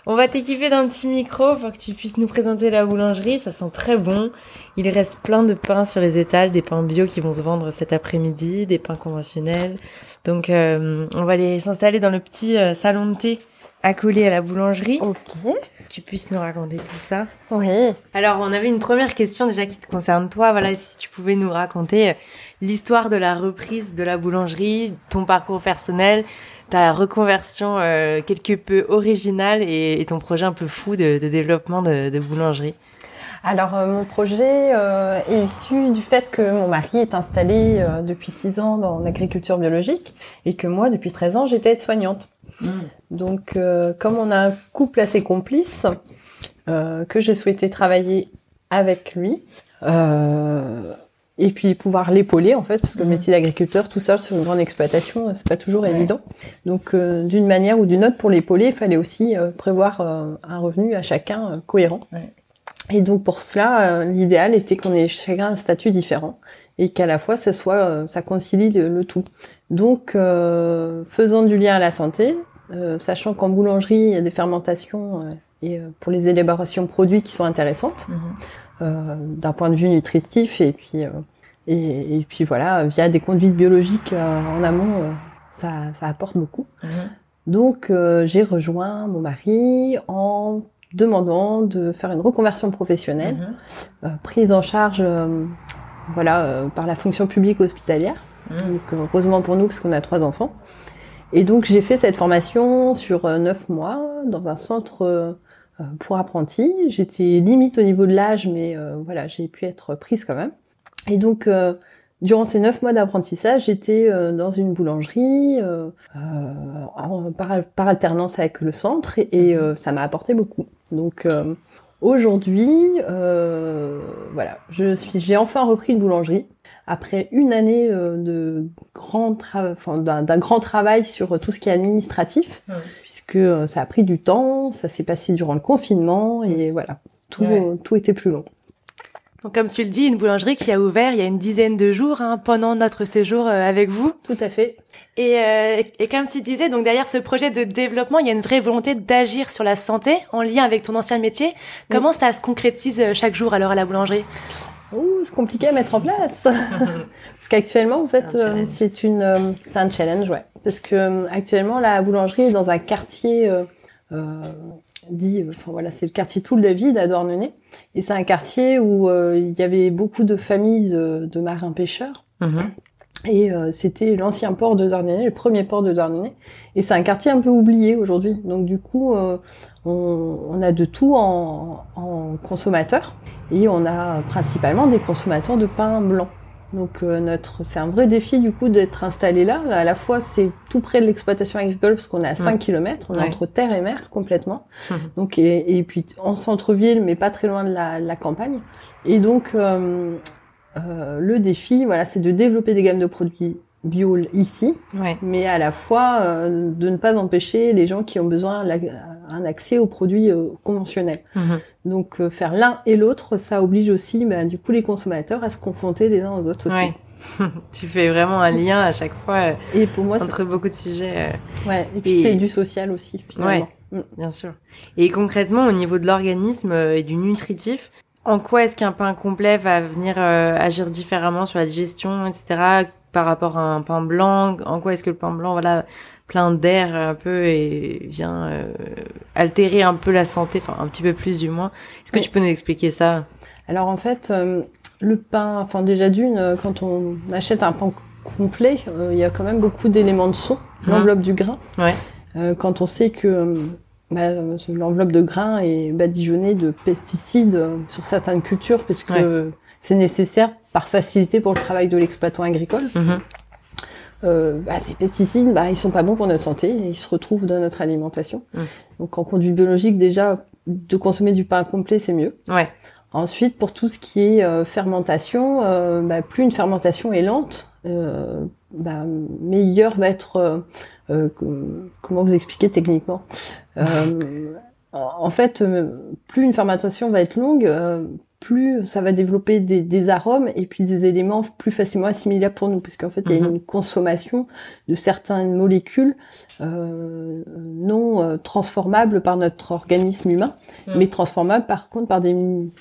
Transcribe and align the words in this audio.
On 0.04 0.16
va 0.16 0.26
t'équiper 0.26 0.68
d'un 0.68 0.88
petit 0.88 1.06
micro 1.06 1.54
pour 1.54 1.70
que 1.70 1.78
tu 1.78 1.92
puisses 1.92 2.16
nous 2.16 2.26
présenter 2.26 2.70
la 2.70 2.84
boulangerie. 2.84 3.38
Ça 3.38 3.52
sent 3.52 3.70
très 3.72 3.96
bon. 3.96 4.32
Il 4.76 4.88
reste 4.88 5.20
plein 5.22 5.44
de 5.44 5.54
pains 5.54 5.84
sur 5.84 6.00
les 6.00 6.18
étals, 6.18 6.50
des 6.50 6.62
pains 6.62 6.82
bio 6.82 7.06
qui 7.06 7.20
vont 7.20 7.32
se 7.32 7.40
vendre 7.40 7.70
cet 7.70 7.92
après-midi, 7.92 8.66
des 8.66 8.80
pains 8.80 8.96
conventionnels. 8.96 9.76
Donc 10.24 10.50
euh, 10.50 11.06
on 11.14 11.24
va 11.24 11.34
aller 11.34 11.60
s'installer 11.60 12.00
dans 12.00 12.10
le 12.10 12.18
petit 12.18 12.56
euh, 12.56 12.74
salon 12.74 13.06
de 13.06 13.14
thé 13.14 13.38
accolé 13.84 14.26
à 14.26 14.30
la 14.30 14.40
boulangerie. 14.40 14.98
Ok. 15.00 15.54
Tu 15.88 16.00
puisses 16.00 16.30
nous 16.30 16.38
raconter 16.38 16.76
tout 16.78 16.98
ça. 16.98 17.26
Oui. 17.50 17.92
Alors 18.14 18.38
on 18.40 18.52
avait 18.52 18.68
une 18.68 18.78
première 18.78 19.14
question 19.14 19.46
déjà 19.46 19.66
qui 19.66 19.76
te 19.76 19.86
concerne 19.86 20.28
toi. 20.28 20.50
Voilà, 20.52 20.74
si 20.74 20.98
tu 20.98 21.08
pouvais 21.10 21.36
nous 21.36 21.50
raconter 21.50 22.10
euh, 22.10 22.14
l'histoire 22.60 23.08
de 23.08 23.16
la 23.16 23.34
reprise 23.34 23.94
de 23.94 24.02
la 24.02 24.16
boulangerie, 24.16 24.94
ton 25.10 25.24
parcours 25.24 25.60
personnel, 25.60 26.24
ta 26.72 26.92
reconversion 26.92 27.76
quelque 28.26 28.54
peu 28.54 28.86
originale 28.88 29.62
et, 29.62 30.04
ton 30.08 30.18
projet 30.18 30.46
un 30.46 30.52
peu 30.52 30.66
fou 30.66 30.96
de, 30.96 31.18
développement 31.18 31.82
de, 31.82 32.18
boulangerie 32.18 32.74
alors 33.44 33.72
mon 33.86 34.04
projet 34.04 34.70
est 34.70 35.44
issu 35.44 35.90
du 35.90 36.00
fait 36.00 36.30
que 36.30 36.42
mon 36.42 36.68
mari 36.68 36.98
est 36.98 37.12
installé 37.12 37.84
depuis 38.06 38.30
six 38.30 38.58
ans 38.58 38.78
dans 38.78 39.00
l'agriculture 39.00 39.58
biologique 39.58 40.14
et 40.46 40.54
que 40.54 40.66
moi 40.66 40.90
depuis 40.90 41.12
13 41.12 41.36
ans 41.36 41.46
j'étais 41.46 41.72
aide-soignante. 41.72 42.28
Mmh. 42.60 42.68
Donc 43.10 43.58
comme 43.98 44.16
on 44.16 44.30
a 44.30 44.48
un 44.48 44.52
couple 44.72 45.00
assez 45.00 45.22
complice, 45.22 45.86
que 46.66 47.20
j'ai 47.20 47.34
souhaité 47.34 47.68
travailler 47.68 48.28
avec 48.70 49.14
lui, 49.14 49.42
euh, 49.82 50.94
et 51.42 51.50
puis 51.50 51.74
pouvoir 51.74 52.12
l'épauler 52.12 52.54
en 52.54 52.62
fait, 52.62 52.78
parce 52.78 52.94
que 52.94 53.00
le 53.00 53.04
mhm. 53.04 53.10
métier 53.10 53.32
d'agriculteur 53.32 53.88
tout 53.88 53.98
seul 53.98 54.20
sur 54.20 54.36
une 54.36 54.44
grande 54.44 54.60
exploitation, 54.60 55.32
c'est 55.34 55.48
pas 55.48 55.56
toujours 55.56 55.84
évident. 55.86 56.20
Donc 56.66 56.94
euh, 56.94 57.24
d'une 57.24 57.48
manière 57.48 57.80
ou 57.80 57.86
d'une 57.86 58.04
autre, 58.04 58.16
pour 58.16 58.30
l'épauler, 58.30 58.66
il 58.66 58.72
fallait 58.72 58.96
aussi 58.96 59.36
euh, 59.36 59.50
prévoir 59.50 60.00
un 60.00 60.58
revenu 60.58 60.94
à 60.94 61.02
chacun 61.02 61.60
cohérent. 61.66 62.00
Et 62.90 63.00
donc 63.00 63.24
pour 63.24 63.42
cela, 63.42 64.04
l'idéal 64.04 64.54
était 64.54 64.76
qu'on 64.76 64.94
ait 64.94 65.08
chacun 65.08 65.48
un 65.48 65.56
statut 65.56 65.90
différent 65.90 66.38
et 66.78 66.90
qu'à 66.90 67.06
la 67.06 67.18
fois 67.18 67.36
ce 67.36 67.52
soit 67.52 68.06
ça 68.06 68.22
concilie 68.22 68.70
le, 68.70 69.04
tout. 69.04 69.24
Donc 69.70 70.12
faisant 70.12 71.42
du 71.42 71.58
lien 71.58 71.74
à 71.74 71.78
la 71.78 71.90
santé, 71.90 72.36
sachant 72.98 73.34
qu'en 73.34 73.48
boulangerie 73.48 73.96
il 73.96 74.10
y 74.10 74.16
a 74.16 74.20
des 74.20 74.30
fermentations 74.30 75.36
et 75.62 75.80
pour 76.00 76.10
les 76.10 76.28
élaborations 76.28 76.86
produits 76.86 77.22
qui 77.22 77.32
sont 77.32 77.44
intéressantes. 77.44 78.06
Mhm. 78.08 78.16
Euh, 78.82 79.14
d'un 79.18 79.52
point 79.52 79.70
de 79.70 79.76
vue 79.76 79.88
nutritif 79.88 80.60
et 80.60 80.72
puis 80.72 81.04
euh, 81.04 81.10
et, 81.66 82.26
puis 82.28 82.44
voilà 82.44 82.84
via 82.84 83.08
des 83.08 83.20
conduites 83.20 83.54
biologiques 83.54 84.12
euh, 84.12 84.40
en 84.58 84.62
amont 84.62 85.14
ça, 85.50 85.92
ça 85.92 86.06
apporte 86.06 86.36
beaucoup. 86.36 86.66
Mhm. 86.82 86.90
Donc 87.46 87.92
j'ai 88.24 88.42
rejoint 88.42 89.06
mon 89.08 89.20
mari 89.20 89.96
en 90.08 90.62
demandant 90.92 91.62
de 91.62 91.92
faire 91.92 92.12
une 92.12 92.20
reconversion 92.20 92.70
professionnelle, 92.70 93.56
mhm. 94.02 94.18
prise 94.22 94.52
en 94.52 94.62
charge 94.62 95.04
voilà 96.14 96.64
par 96.74 96.86
la 96.86 96.94
fonction 96.94 97.26
publique 97.26 97.60
hospitalière. 97.60 98.22
Mhm. 98.50 98.72
Donc 98.72 98.80
heureusement 98.92 99.42
pour 99.42 99.56
nous 99.56 99.66
parce 99.66 99.80
qu'on 99.80 99.92
a 99.92 100.00
trois 100.00 100.22
enfants. 100.22 100.52
Et 101.32 101.44
donc 101.44 101.64
j'ai 101.64 101.82
fait 101.82 101.96
cette 101.96 102.16
formation 102.16 102.94
sur 102.94 103.28
neuf 103.38 103.68
mois 103.68 104.00
dans 104.26 104.48
un 104.48 104.56
centre 104.56 105.34
euh, 105.80 105.84
pour 105.98 106.18
apprenti. 106.18 106.72
J'étais 106.88 107.40
limite 107.40 107.78
au 107.78 107.82
niveau 107.82 108.06
de 108.06 108.12
l'âge, 108.12 108.46
mais 108.46 108.76
euh, 108.76 108.96
voilà, 109.04 109.26
j'ai 109.28 109.48
pu 109.48 109.64
être 109.64 109.94
prise 109.94 110.24
quand 110.24 110.34
même. 110.34 110.52
Et 111.08 111.18
donc, 111.18 111.46
euh, 111.46 111.74
durant 112.20 112.44
ces 112.44 112.60
neuf 112.60 112.82
mois 112.82 112.92
d'apprentissage, 112.92 113.66
j'étais 113.66 114.10
dans 114.32 114.50
une 114.50 114.72
boulangerie 114.72 115.58
par, 117.36 117.88
alternance 117.88 118.38
avec 118.38 118.60
le 118.60 118.72
centre 118.72 119.18
et, 119.18 119.56
mhm. 119.56 119.76
ça 119.76 119.92
m'a 119.92 120.02
apporté 120.02 120.34
beaucoup. 120.34 120.66
Donc 120.92 121.26
aujourd'hui, 122.00 122.78
voilà, 124.32 124.58
je 124.70 124.94
suis, 124.94 125.18
j'ai 125.18 125.36
enfin 125.36 125.64
repris 125.64 125.94
une 125.94 125.98
boulangerie 125.98 126.46
après 126.86 127.28
une 127.32 127.52
année 127.52 127.88
de 127.88 128.66
grand 128.94 129.36
enfin, 129.54 129.98
d'un, 129.98 130.38
grand 130.38 130.60
travail 130.60 131.04
sur 131.04 131.40
tout 131.40 131.50
ce 131.50 131.58
qui 131.58 131.68
est 131.68 131.72
administratif, 131.72 132.62
que 133.26 133.38
euh, 133.38 133.66
ça 133.66 133.80
a 133.80 133.86
pris 133.86 134.04
du 134.04 134.18
temps, 134.18 134.70
ça 134.70 134.88
s'est 134.88 135.04
passé 135.04 135.32
durant 135.32 135.54
le 135.54 135.60
confinement 135.60 136.44
et 136.44 136.70
voilà, 136.70 136.98
tout, 137.30 137.44
tout 137.82 137.96
était 137.96 138.12
plus 138.12 138.30
long. 138.30 138.44
Donc 139.42 139.54
comme 139.54 139.68
tu 139.68 139.82
le 139.82 139.88
dis, 139.88 140.04
une 140.06 140.16
boulangerie 140.16 140.56
qui 140.56 140.70
a 140.70 140.80
ouvert 140.80 141.12
il 141.12 141.18
y 141.18 141.20
a 141.20 141.24
une 141.24 141.38
dizaine 141.38 141.76
de 141.76 141.92
jours 141.92 142.20
hein, 142.20 142.38
pendant 142.38 142.74
notre 142.74 143.04
séjour 143.04 143.46
euh, 143.46 143.68
avec 143.68 143.88
vous. 143.88 144.12
Tout 144.24 144.36
à 144.40 144.48
fait. 144.48 144.76
Et, 145.16 145.38
euh, 145.38 145.82
et 145.98 146.08
comme 146.08 146.26
tu 146.26 146.40
disais, 146.40 146.68
donc 146.68 146.84
derrière 146.84 147.08
ce 147.08 147.18
projet 147.18 147.50
de 147.50 147.64
développement, 147.64 148.18
il 148.18 148.26
y 148.26 148.30
a 148.30 148.32
une 148.32 148.40
vraie 148.40 148.60
volonté 148.60 148.94
d'agir 148.94 149.50
sur 149.50 149.64
la 149.64 149.76
santé 149.76 150.18
en 150.32 150.42
lien 150.42 150.62
avec 150.64 150.82
ton 150.82 150.94
ancien 150.94 151.18
métier. 151.18 151.54
Comment 151.90 152.12
ça 152.12 152.32
se 152.32 152.40
concrétise 152.40 153.12
chaque 153.14 153.34
jour 153.34 153.52
alors 153.54 153.72
à 153.72 153.74
la 153.74 153.84
boulangerie? 153.84 154.24
C'est 155.24 155.34
compliqué 155.34 155.68
à 155.68 155.72
mettre 155.72 155.94
en 155.94 156.00
place. 156.00 156.42
Parce 156.42 157.48
qu'actuellement, 157.48 158.02
en 158.02 158.06
fait, 158.06 158.36
c'est 158.68 159.02
une, 159.02 159.54
c'est 159.64 159.78
un 159.78 159.88
challenge, 159.88 160.28
ouais 160.28 160.44
parce 160.64 160.80
que 160.80 160.94
euh, 160.94 161.24
actuellement 161.30 161.80
la 161.80 162.00
boulangerie 162.02 162.42
est 162.42 162.52
dans 162.52 162.70
un 162.70 162.78
quartier 162.78 163.48
euh, 163.48 163.64
euh, 164.12 164.42
dit, 165.10 165.44
enfin 165.48 165.72
voilà, 165.72 165.90
c'est 165.90 166.06
le 166.06 166.12
quartier 166.12 166.42
Toul 166.42 166.60
David 166.60 166.96
à 166.98 167.06
Douarnenez, 167.06 167.52
et 167.94 168.02
c'est 168.02 168.12
un 168.12 168.24
quartier 168.24 168.78
où 168.78 169.08
il 169.10 169.52
y 169.58 169.62
avait 169.62 169.90
beaucoup 169.90 170.24
de 170.24 170.36
familles 170.36 170.90
de, 170.90 171.40
marins 171.40 171.72
pêcheurs. 171.72 172.24
Mhm. 172.40 172.70
Et 173.28 173.50
c'était 173.70 174.16
l'ancien 174.16 174.52
port 174.52 174.74
de 174.74 174.88
Douarnenez, 174.88 175.26
le 175.26 175.30
premier 175.30 175.62
port 175.62 175.82
de 175.82 175.92
Douarnenez. 175.92 176.34
Et 176.74 176.82
c'est 176.82 176.94
un 176.94 177.02
quartier 177.02 177.30
un 177.30 177.40
peu 177.40 177.50
oublié 177.50 177.94
aujourd'hui. 177.94 178.34
Donc 178.44 178.66
du 178.66 178.78
coup, 178.78 179.14
on, 179.14 179.38
on, 179.84 180.60
a 180.60 180.72
de 180.72 180.84
tout 180.84 181.14
en, 181.14 181.84
en 181.94 182.36
consommateurs. 182.42 183.14
Et 183.52 183.68
on 183.68 183.86
a 183.86 184.22
principalement 184.22 184.86
des 184.86 184.98
consommateurs 184.98 185.56
de 185.56 185.66
pain 185.66 186.00
blanc. 186.00 186.28
Donc 186.72 187.02
euh, 187.02 187.20
notre, 187.20 187.64
c'est 187.64 187.78
un 187.78 187.88
vrai 187.88 188.06
défi 188.06 188.40
du 188.40 188.52
coup 188.52 188.68
d'être 188.68 189.04
installé 189.04 189.44
là. 189.44 189.62
À 189.70 189.84
la 189.84 189.94
fois 189.94 190.20
c'est 190.20 190.50
tout 190.70 190.80
près 190.80 191.00
de 191.00 191.06
l'exploitation 191.06 191.58
agricole 191.58 191.94
parce 191.94 192.06
qu'on 192.06 192.22
est 192.22 192.28
à 192.28 192.34
5 192.34 192.58
km, 192.58 193.08
on 193.10 193.18
est 193.18 193.26
entre 193.26 193.46
terre 193.46 193.72
et 193.72 193.80
mer 193.80 194.08
complètement. 194.10 194.66
Hum. 194.90 194.98
Donc 195.16 195.38
et, 195.38 195.76
et, 195.76 195.82
puis 195.82 196.06
en 196.18 196.34
centre-ville 196.34 197.02
mais 197.02 197.14
pas 197.14 197.30
très 197.30 197.48
loin 197.48 197.64
de 197.64 197.70
la, 197.70 198.00
la 198.00 198.16
campagne. 198.16 198.60
Et 199.04 199.18
donc 199.18 199.50
euh, 199.54 200.16
euh, 200.76 201.18
le 201.20 201.38
défi, 201.38 201.84
voilà, 201.84 202.04
c'est 202.04 202.20
de 202.20 202.30
développer 202.30 202.74
des 202.74 202.82
gammes 202.82 202.98
de 202.98 203.06
produits 203.06 203.58
bio 203.84 204.16
ici, 204.32 204.74
mais 205.22 205.46
à 205.46 205.58
la 205.58 205.72
fois 205.72 206.20
euh, 206.20 206.70
de 206.72 206.88
ne 206.88 206.96
pas 206.96 207.18
empêcher 207.18 207.72
les 207.72 207.86
gens 207.86 208.04
qui 208.04 208.20
ont 208.20 208.24
besoin 208.24 208.64
un 209.30 209.44
accès 209.44 209.78
aux 209.78 209.86
produits 209.86 210.30
euh, 210.30 210.48
conventionnels. 210.62 211.20
Mhm. 211.34 211.60
Donc 211.84 212.20
euh, 212.20 212.30
faire 212.30 212.52
l'un 212.52 212.80
et 212.86 212.96
l'autre, 212.96 213.38
ça 213.38 213.62
oblige 213.62 213.90
aussi 213.90 214.24
bah, 214.24 214.44
du 214.44 214.58
coup 214.58 214.72
les 214.72 214.82
consommateurs 214.82 215.42
à 215.42 215.50
se 215.50 215.56
confronter 215.56 216.08
les 216.08 216.20
uns 216.20 216.32
aux 216.32 216.48
autres 216.48 216.70
aussi. 216.70 216.92
tu 217.72 217.86
fais 217.86 218.08
vraiment 218.08 218.40
un 218.40 218.50
lien 218.50 218.80
à 218.80 218.92
chaque 218.92 219.14
fois 219.24 219.52
et 219.74 219.86
pour 219.86 220.04
moi, 220.04 220.22
entre 220.22 220.44
beaucoup 220.44 220.68
de 220.68 220.74
sujets. 220.74 221.32
Ouais, 221.66 221.88
et 221.96 222.00
puis 222.00 222.22
c'est 222.22 222.34
du 222.34 222.48
social 222.48 222.90
aussi 222.90 223.24
finalement. 223.28 223.68
Ouais, 223.92 224.02
bien 224.16 224.30
sûr. 224.30 224.52
Et 224.96 225.08
concrètement, 225.10 225.66
au 225.66 225.72
niveau 225.72 225.98
de 225.98 226.06
l'organisme 226.06 226.72
et 226.72 227.02
du 227.02 227.16
nutritif, 227.16 227.92
en 228.24 228.38
quoi 228.38 228.64
est-ce 228.64 228.76
qu'un 228.76 228.92
pain 228.92 229.14
complet 229.14 229.56
va 229.56 229.80
venir 229.80 230.18
agir 230.18 230.90
différemment 230.90 231.46
sur 231.46 231.58
la 231.58 231.66
digestion, 231.66 232.26
etc 232.26 232.86
par 233.12 233.26
rapport 233.26 233.58
à 233.58 233.74
un 233.74 233.82
pain 233.82 234.00
blanc 234.02 234.56
En 234.64 234.80
quoi 234.80 234.94
est-ce 234.94 235.04
que 235.04 235.10
le 235.10 235.16
pain 235.16 235.30
blanc, 235.30 235.52
voilà, 235.52 235.84
plein 236.26 236.50
d'air 236.50 236.94
un 236.94 237.14
peu 237.14 237.44
et 237.44 238.06
vient 238.10 238.44
euh, 238.44 238.72
altérer 239.34 239.82
un 239.82 239.94
peu 239.94 240.10
la 240.12 240.24
santé, 240.24 240.60
enfin 240.62 240.76
un 240.82 240.88
petit 240.88 241.02
peu 241.02 241.12
plus 241.12 241.40
du 241.40 241.50
moins. 241.50 241.70
Est-ce 242.04 242.12
que 242.12 242.18
tu 242.18 242.30
peux 242.30 242.40
nous 242.40 242.46
expliquer 242.46 242.90
ça? 242.90 243.26
Alors 243.68 243.88
en 243.88 243.96
fait, 243.96 244.28
euh, 244.30 244.62
le 245.00 245.18
pain, 245.18 245.58
enfin 245.60 245.82
déjà 245.82 246.10
d'une, 246.10 246.38
euh, 246.38 246.56
quand 246.60 246.82
on 246.82 247.16
achète 247.32 247.62
un 247.62 247.72
pain 247.72 247.92
complet, 248.24 248.76
il 249.10 249.18
y 249.18 249.24
a 249.24 249.30
quand 249.30 249.44
même 249.44 249.58
beaucoup 249.58 249.88
d'éléments 249.88 250.28
de 250.28 250.34
son, 250.34 250.54
mmh. 250.54 250.90
l'enveloppe 250.90 251.20
du 251.20 251.34
grain. 251.34 251.58
Ouais. 251.76 251.94
quand 252.56 252.80
on 252.80 252.86
sait 252.86 253.10
que 253.10 253.58
bah, 254.10 254.28
l'enveloppe 254.68 255.10
de 255.10 255.22
grain 255.22 255.58
est 255.58 255.90
badigeonnée 255.90 256.54
de 256.54 256.70
pesticides 256.70 257.60
sur 257.88 258.04
certaines 258.04 258.40
cultures, 258.40 258.84
parce 258.84 259.02
que 259.02 259.50
c'est 259.82 259.96
nécessaire 259.96 260.50
par 260.72 260.86
facilité 260.86 261.40
pour 261.40 261.54
le 261.54 261.60
travail 261.60 261.88
de 261.88 261.96
l'exploitant 261.96 262.44
agricole. 262.44 262.84
Mhm. 262.94 263.20
Euh, 264.22 264.60
bah, 264.60 264.78
ces 264.80 264.94
pesticides, 264.94 265.52
bah, 265.52 265.68
ils 265.70 265.76
sont 265.76 265.90
pas 265.90 266.04
bons 266.04 266.14
pour 266.14 266.28
notre 266.28 266.44
santé, 266.44 266.70
et 266.70 266.88
ils 266.90 266.96
se 266.96 267.08
retrouvent 267.08 267.46
dans 267.46 267.58
notre 267.58 267.82
alimentation. 267.82 268.44
Mhm. 268.54 268.62
Donc 269.00 269.18
en 269.18 269.24
conduite 269.24 269.56
biologique, 269.56 269.98
déjà, 269.98 270.46
de 270.68 270.96
consommer 270.96 271.32
du 271.32 271.44
pain 271.44 271.64
complet, 271.64 271.98
c'est 271.98 272.12
mieux. 272.12 272.36
Ouais. 272.46 272.68
Ensuite, 273.12 273.58
pour 273.58 273.72
tout 273.72 273.88
ce 273.88 273.98
qui 273.98 274.20
est 274.20 274.44
euh, 274.44 274.64
fermentation, 274.64 275.64
euh, 275.64 276.00
bah, 276.00 276.22
plus 276.22 276.44
une 276.44 276.52
fermentation 276.52 277.12
est 277.12 277.22
lente, 277.22 277.68
euh, 277.84 278.44
bah, 278.70 279.04
meilleur 279.40 279.98
va 279.98 280.08
être... 280.08 280.64
Euh, 281.10 281.28
comment 282.00 282.22
vous 282.22 282.34
expliquer 282.34 282.70
techniquement 282.70 283.22
En 284.92 285.30
fait, 285.30 285.64
plus 286.28 286.44
une 286.44 286.52
fermentation 286.52 287.10
va 287.10 287.20
être 287.20 287.34
longue, 287.34 287.68
plus 288.42 288.84
ça 288.84 289.00
va 289.00 289.12
développer 289.12 289.60
des, 289.60 290.08
arômes 290.08 290.50
et 290.56 290.66
puis 290.66 290.84
des 290.84 291.06
éléments 291.06 291.42
plus 291.58 291.70
facilement 291.70 292.08
assimilables 292.08 292.54
pour 292.54 292.68
nous, 292.68 292.80
parce 292.80 292.96
qu'en 292.96 293.08
fait, 293.08 293.22
il 293.26 293.36
y 293.36 293.38
a 293.38 293.40
mhm. 293.40 293.54
une 293.54 293.60
consommation 293.60 294.46
de 294.88 294.94
certaines 294.96 295.54
molécules 295.54 296.16
euh, 296.60 297.42
non 297.56 298.20
euh, 298.20 298.36
transformables 298.36 299.20
par 299.22 299.36
notre 299.36 299.72
organisme 299.72 300.30
humain, 300.30 300.50
mais 300.96 301.06
transformables 301.06 301.66
par 301.66 301.88
contre 301.88 302.08
par 302.08 302.20
des 302.20 302.34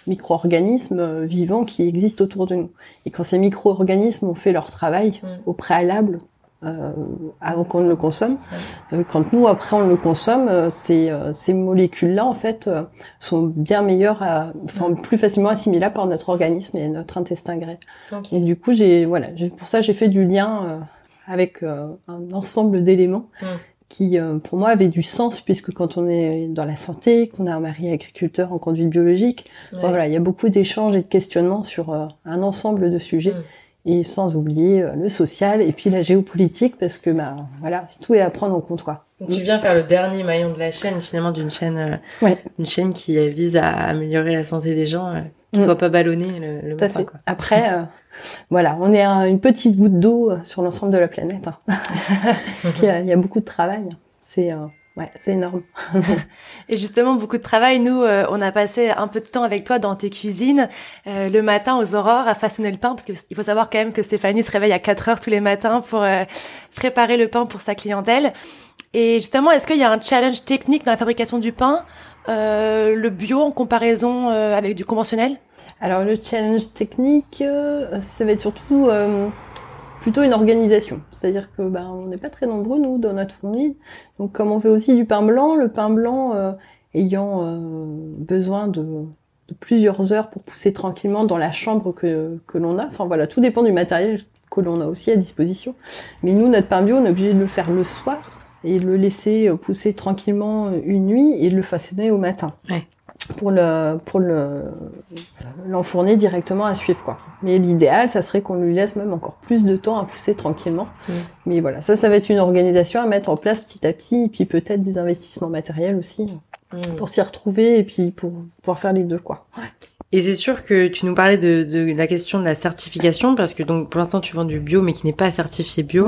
micro-organismes 0.07 0.99
euh, 0.99 1.25
vivants 1.25 1.63
qui 1.63 1.87
existent 1.87 2.23
autour 2.23 2.47
de 2.47 2.55
nous. 2.55 2.71
Et 3.05 3.11
quand 3.11 3.23
ces 3.23 3.37
micro-organismes 3.37 4.27
ont 4.27 4.35
fait 4.35 4.51
leur 4.51 4.69
travail 4.69 5.21
au 5.45 5.53
préalable, 5.53 6.19
euh, 6.63 6.91
avant 7.39 7.63
qu'on 7.63 7.81
ne 7.81 7.89
le 7.89 7.95
consomme. 7.95 8.37
Euh, 8.93 9.03
quand 9.07 9.33
nous 9.33 9.47
après 9.47 9.75
on 9.75 9.87
le 9.87 9.97
consomme, 9.97 10.47
euh, 10.47 10.69
ces, 10.69 11.09
euh, 11.09 11.33
ces 11.33 11.53
molécules-là 11.53 12.25
en 12.25 12.33
fait 12.33 12.69
sont 13.19 13.43
bien 13.43 13.81
meilleures, 13.81 14.21
à, 14.23 14.53
enfin 14.65 14.93
plus 14.93 15.17
facilement 15.17 15.49
assimilables 15.49 15.95
par 15.95 16.07
notre 16.07 16.29
organisme 16.29 16.77
et 16.77 16.87
notre 16.87 17.17
intestin 17.17 17.57
grêle. 17.57 17.79
Et 18.31 18.39
du 18.39 18.55
coup 18.55 18.73
j'ai 18.73 19.05
voilà, 19.05 19.27
pour 19.57 19.67
ça 19.67 19.81
j'ai 19.81 19.93
fait 19.93 20.09
du 20.09 20.25
lien 20.25 20.81
avec 21.27 21.63
un 21.63 21.97
ensemble 22.33 22.83
d'éléments 22.83 23.25
qui 23.91 24.17
euh, 24.17 24.37
pour 24.37 24.57
moi 24.57 24.69
avait 24.69 24.87
du 24.87 25.03
sens 25.03 25.41
puisque 25.41 25.73
quand 25.73 25.97
on 25.97 26.07
est 26.07 26.47
dans 26.47 26.63
la 26.63 26.77
santé, 26.77 27.27
qu'on 27.27 27.45
a 27.45 27.53
un 27.53 27.59
mari 27.59 27.91
agriculteur 27.91 28.53
en 28.53 28.57
conduite 28.57 28.89
biologique, 28.89 29.49
voilà, 29.73 30.07
il 30.07 30.13
y 30.13 30.15
a 30.15 30.21
beaucoup 30.21 30.47
d'échanges 30.47 30.95
et 30.95 31.01
de 31.01 31.07
questionnements 31.07 31.63
sur 31.63 31.91
euh, 31.91 32.07
un 32.25 32.41
ensemble 32.41 32.89
de 32.89 32.97
sujets. 32.97 33.33
Mm. 33.33 33.43
Et 33.85 34.03
sans 34.03 34.35
oublier 34.35 34.83
euh, 34.83 34.93
le 34.93 35.09
social 35.09 35.61
et 35.61 35.71
puis 35.71 35.89
la 35.89 36.03
géopolitique 36.03 36.77
parce 36.77 36.97
que 36.99 37.09
bah 37.09 37.35
voilà 37.61 37.87
tout 37.99 38.13
est 38.13 38.21
à 38.21 38.29
prendre 38.29 38.55
en 38.55 38.61
compte 38.61 38.83
quoi. 38.83 39.05
Tu 39.29 39.41
viens 39.41 39.59
faire 39.59 39.75
le 39.75 39.83
dernier 39.83 40.23
maillon 40.23 40.53
de 40.53 40.59
la 40.59 40.71
chaîne 40.71 41.01
finalement 41.01 41.31
d'une 41.31 41.49
chaîne 41.51 41.99
une 42.21 42.65
chaîne 42.65 42.93
qui 42.93 43.29
vise 43.29 43.57
à 43.57 43.69
améliorer 43.69 44.33
la 44.33 44.43
santé 44.43 44.75
des 44.75 44.85
gens 44.85 45.13
qui 45.51 45.59
mm. 45.59 45.63
soit 45.63 45.77
pas 45.77 45.89
ballonné 45.89 46.39
le, 46.39 46.69
le 46.69 46.75
matin, 46.75 47.03
Quoi. 47.03 47.19
Après 47.25 47.85
voilà, 48.49 48.77
on 48.79 48.91
est 48.93 49.03
une 49.03 49.39
petite 49.39 49.77
goutte 49.77 49.99
d'eau 49.99 50.31
sur 50.43 50.61
l'ensemble 50.61 50.91
de 50.91 50.97
la 50.97 51.07
planète. 51.07 51.47
Hein. 51.47 51.79
il, 52.77 52.83
y 52.83 52.89
a, 52.89 52.99
il, 52.99 53.07
y 53.07 53.13
a, 53.13 53.17
beaucoup 53.17 53.39
de 53.39 53.45
travail. 53.45 53.87
C'est 54.21 54.51
euh, 54.51 54.65
c'est 55.19 55.31
énorme. 55.31 55.63
et 56.69 56.77
justement, 56.77 57.13
beaucoup 57.15 57.37
de 57.37 57.43
travail. 57.43 57.79
Nous, 57.79 58.01
euh, 58.01 58.25
on 58.29 58.41
a 58.41 58.51
passé 58.51 58.89
un 58.89 59.07
peu 59.07 59.19
de 59.19 59.25
temps 59.25 59.43
avec 59.43 59.63
toi 59.63 59.79
dans 59.79 59.95
tes 59.95 60.09
cuisines 60.09 60.69
euh, 61.07 61.29
le 61.29 61.41
matin 61.41 61.77
aux 61.77 61.95
aurores 61.95 62.27
à 62.27 62.35
façonner 62.35 62.71
le 62.71 62.77
pain, 62.77 62.95
parce 62.95 63.03
qu'il 63.03 63.35
faut 63.37 63.43
savoir 63.43 63.69
quand 63.69 63.79
même 63.79 63.93
que 63.93 64.03
Stéphanie 64.03 64.43
se 64.43 64.51
réveille 64.51 64.73
à 64.73 64.79
4 64.79 65.09
heures 65.09 65.19
tous 65.19 65.29
les 65.29 65.39
matins 65.39 65.81
pour 65.81 66.05
préparer 66.75 67.17
le 67.17 67.27
pain 67.27 67.45
pour 67.45 67.61
sa 67.61 67.75
clientèle. 67.75 68.31
Et 68.93 69.19
justement, 69.19 69.51
est-ce 69.51 69.67
qu'il 69.67 69.77
y 69.77 69.83
a 69.83 69.91
un 69.91 70.01
challenge 70.01 70.43
technique 70.45 70.85
dans 70.85 70.91
la 70.91 70.97
fabrication 70.97 71.39
du 71.39 71.51
pain, 71.51 71.85
le 72.27 73.09
bio 73.09 73.41
en 73.41 73.51
comparaison 73.51 74.29
avec 74.29 74.75
du 74.75 74.85
conventionnel? 74.85 75.37
Alors 75.79 76.03
le 76.03 76.15
challenge 76.21 76.73
technique, 76.73 77.41
euh, 77.41 77.99
ça 77.99 78.23
va 78.23 78.31
être 78.33 78.39
surtout 78.39 78.87
euh, 78.87 79.29
plutôt 80.01 80.23
une 80.23 80.33
organisation. 80.33 81.01
C'est-à-dire 81.11 81.49
que 81.55 81.61
ben, 81.61 81.89
on 81.89 82.07
n'est 82.07 82.17
pas 82.17 82.29
très 82.29 82.47
nombreux 82.47 82.79
nous 82.79 82.97
dans 82.97 83.13
notre 83.13 83.33
fournille. 83.33 83.77
Donc 84.19 84.33
comme 84.33 84.51
on 84.51 84.59
fait 84.59 84.69
aussi 84.69 84.95
du 84.95 85.05
pain 85.05 85.21
blanc, 85.21 85.55
le 85.55 85.69
pain 85.69 85.89
blanc 85.89 86.33
euh, 86.35 86.51
ayant 86.93 87.57
besoin 88.17 88.67
de, 88.67 88.85
plusieurs 89.59 90.11
heures 90.11 90.29
pour 90.29 90.41
pousser 90.43 90.73
tranquillement 90.73 91.23
dans 91.23 91.37
la 91.37 91.51
chambre 91.51 91.93
que, 91.93 92.37
que 92.47 92.57
l'on 92.57 92.77
a. 92.77 92.87
Enfin 92.87 93.05
voilà, 93.05 93.27
tout 93.27 93.39
dépend 93.39 93.63
du 93.63 93.71
matériel 93.71 94.19
que 94.49 94.59
l'on 94.59 94.81
a 94.81 94.87
aussi 94.87 95.11
à 95.11 95.15
disposition. 95.15 95.75
Mais 96.23 96.33
nous, 96.33 96.49
notre 96.49 96.67
pain 96.67 96.81
bio, 96.81 96.97
on 96.97 97.05
est 97.05 97.09
obligé 97.09 97.33
de 97.33 97.39
le 97.39 97.47
faire 97.47 97.71
le 97.71 97.85
soir 97.85 98.19
et 98.65 98.79
de 98.79 98.85
le 98.85 98.97
laisser 98.97 99.49
pousser 99.61 99.93
tranquillement 99.93 100.71
une 100.83 101.05
nuit 101.05 101.33
et 101.39 101.49
de 101.49 101.55
le 101.55 101.61
façonner 101.61 102.11
au 102.11 102.17
matin. 102.17 102.53
Ouais 102.69 102.85
pour 103.25 103.51
le 103.51 103.97
pour 104.05 104.19
le 104.19 104.63
l'enfourner 105.67 106.15
directement 106.15 106.65
à 106.65 106.75
suivre 106.75 107.01
quoi. 107.03 107.17
Mais 107.43 107.57
l'idéal, 107.57 108.09
ça 108.09 108.21
serait 108.21 108.41
qu'on 108.41 108.55
lui 108.55 108.73
laisse 108.73 108.95
même 108.95 109.13
encore 109.13 109.35
plus 109.35 109.65
de 109.65 109.75
temps 109.75 109.99
à 109.99 110.05
pousser 110.05 110.35
tranquillement. 110.35 110.87
Mm. 111.07 111.13
Mais 111.45 111.61
voilà, 111.61 111.81
ça 111.81 111.95
ça 111.95 112.09
va 112.09 112.15
être 112.15 112.29
une 112.29 112.39
organisation 112.39 113.01
à 113.01 113.05
mettre 113.05 113.29
en 113.29 113.37
place 113.37 113.61
petit 113.61 113.85
à 113.85 113.93
petit 113.93 114.23
et 114.23 114.27
puis 114.29 114.45
peut-être 114.45 114.81
des 114.81 114.97
investissements 114.97 115.49
matériels 115.49 115.95
aussi 115.95 116.27
mm. 116.73 116.95
pour 116.97 117.09
s'y 117.09 117.21
retrouver 117.21 117.77
et 117.77 117.83
puis 117.83 118.11
pour 118.11 118.31
pouvoir 118.61 118.79
faire 118.79 118.93
les 118.93 119.03
deux 119.03 119.19
quoi. 119.19 119.45
Et 120.13 120.21
c'est 120.21 120.35
sûr 120.35 120.65
que 120.65 120.87
tu 120.87 121.05
nous 121.05 121.15
parlais 121.15 121.37
de, 121.37 121.63
de, 121.63 121.93
la 121.95 122.05
question 122.05 122.39
de 122.39 122.43
la 122.43 122.55
certification 122.55 123.35
parce 123.35 123.53
que 123.53 123.63
donc 123.63 123.89
pour 123.89 123.99
l'instant 123.99 124.19
tu 124.19 124.35
vends 124.35 124.43
du 124.43 124.59
bio 124.59 124.81
mais 124.81 124.91
qui 124.93 125.05
n'est 125.05 125.13
pas 125.13 125.31
certifié 125.31 125.83
bio, 125.83 126.07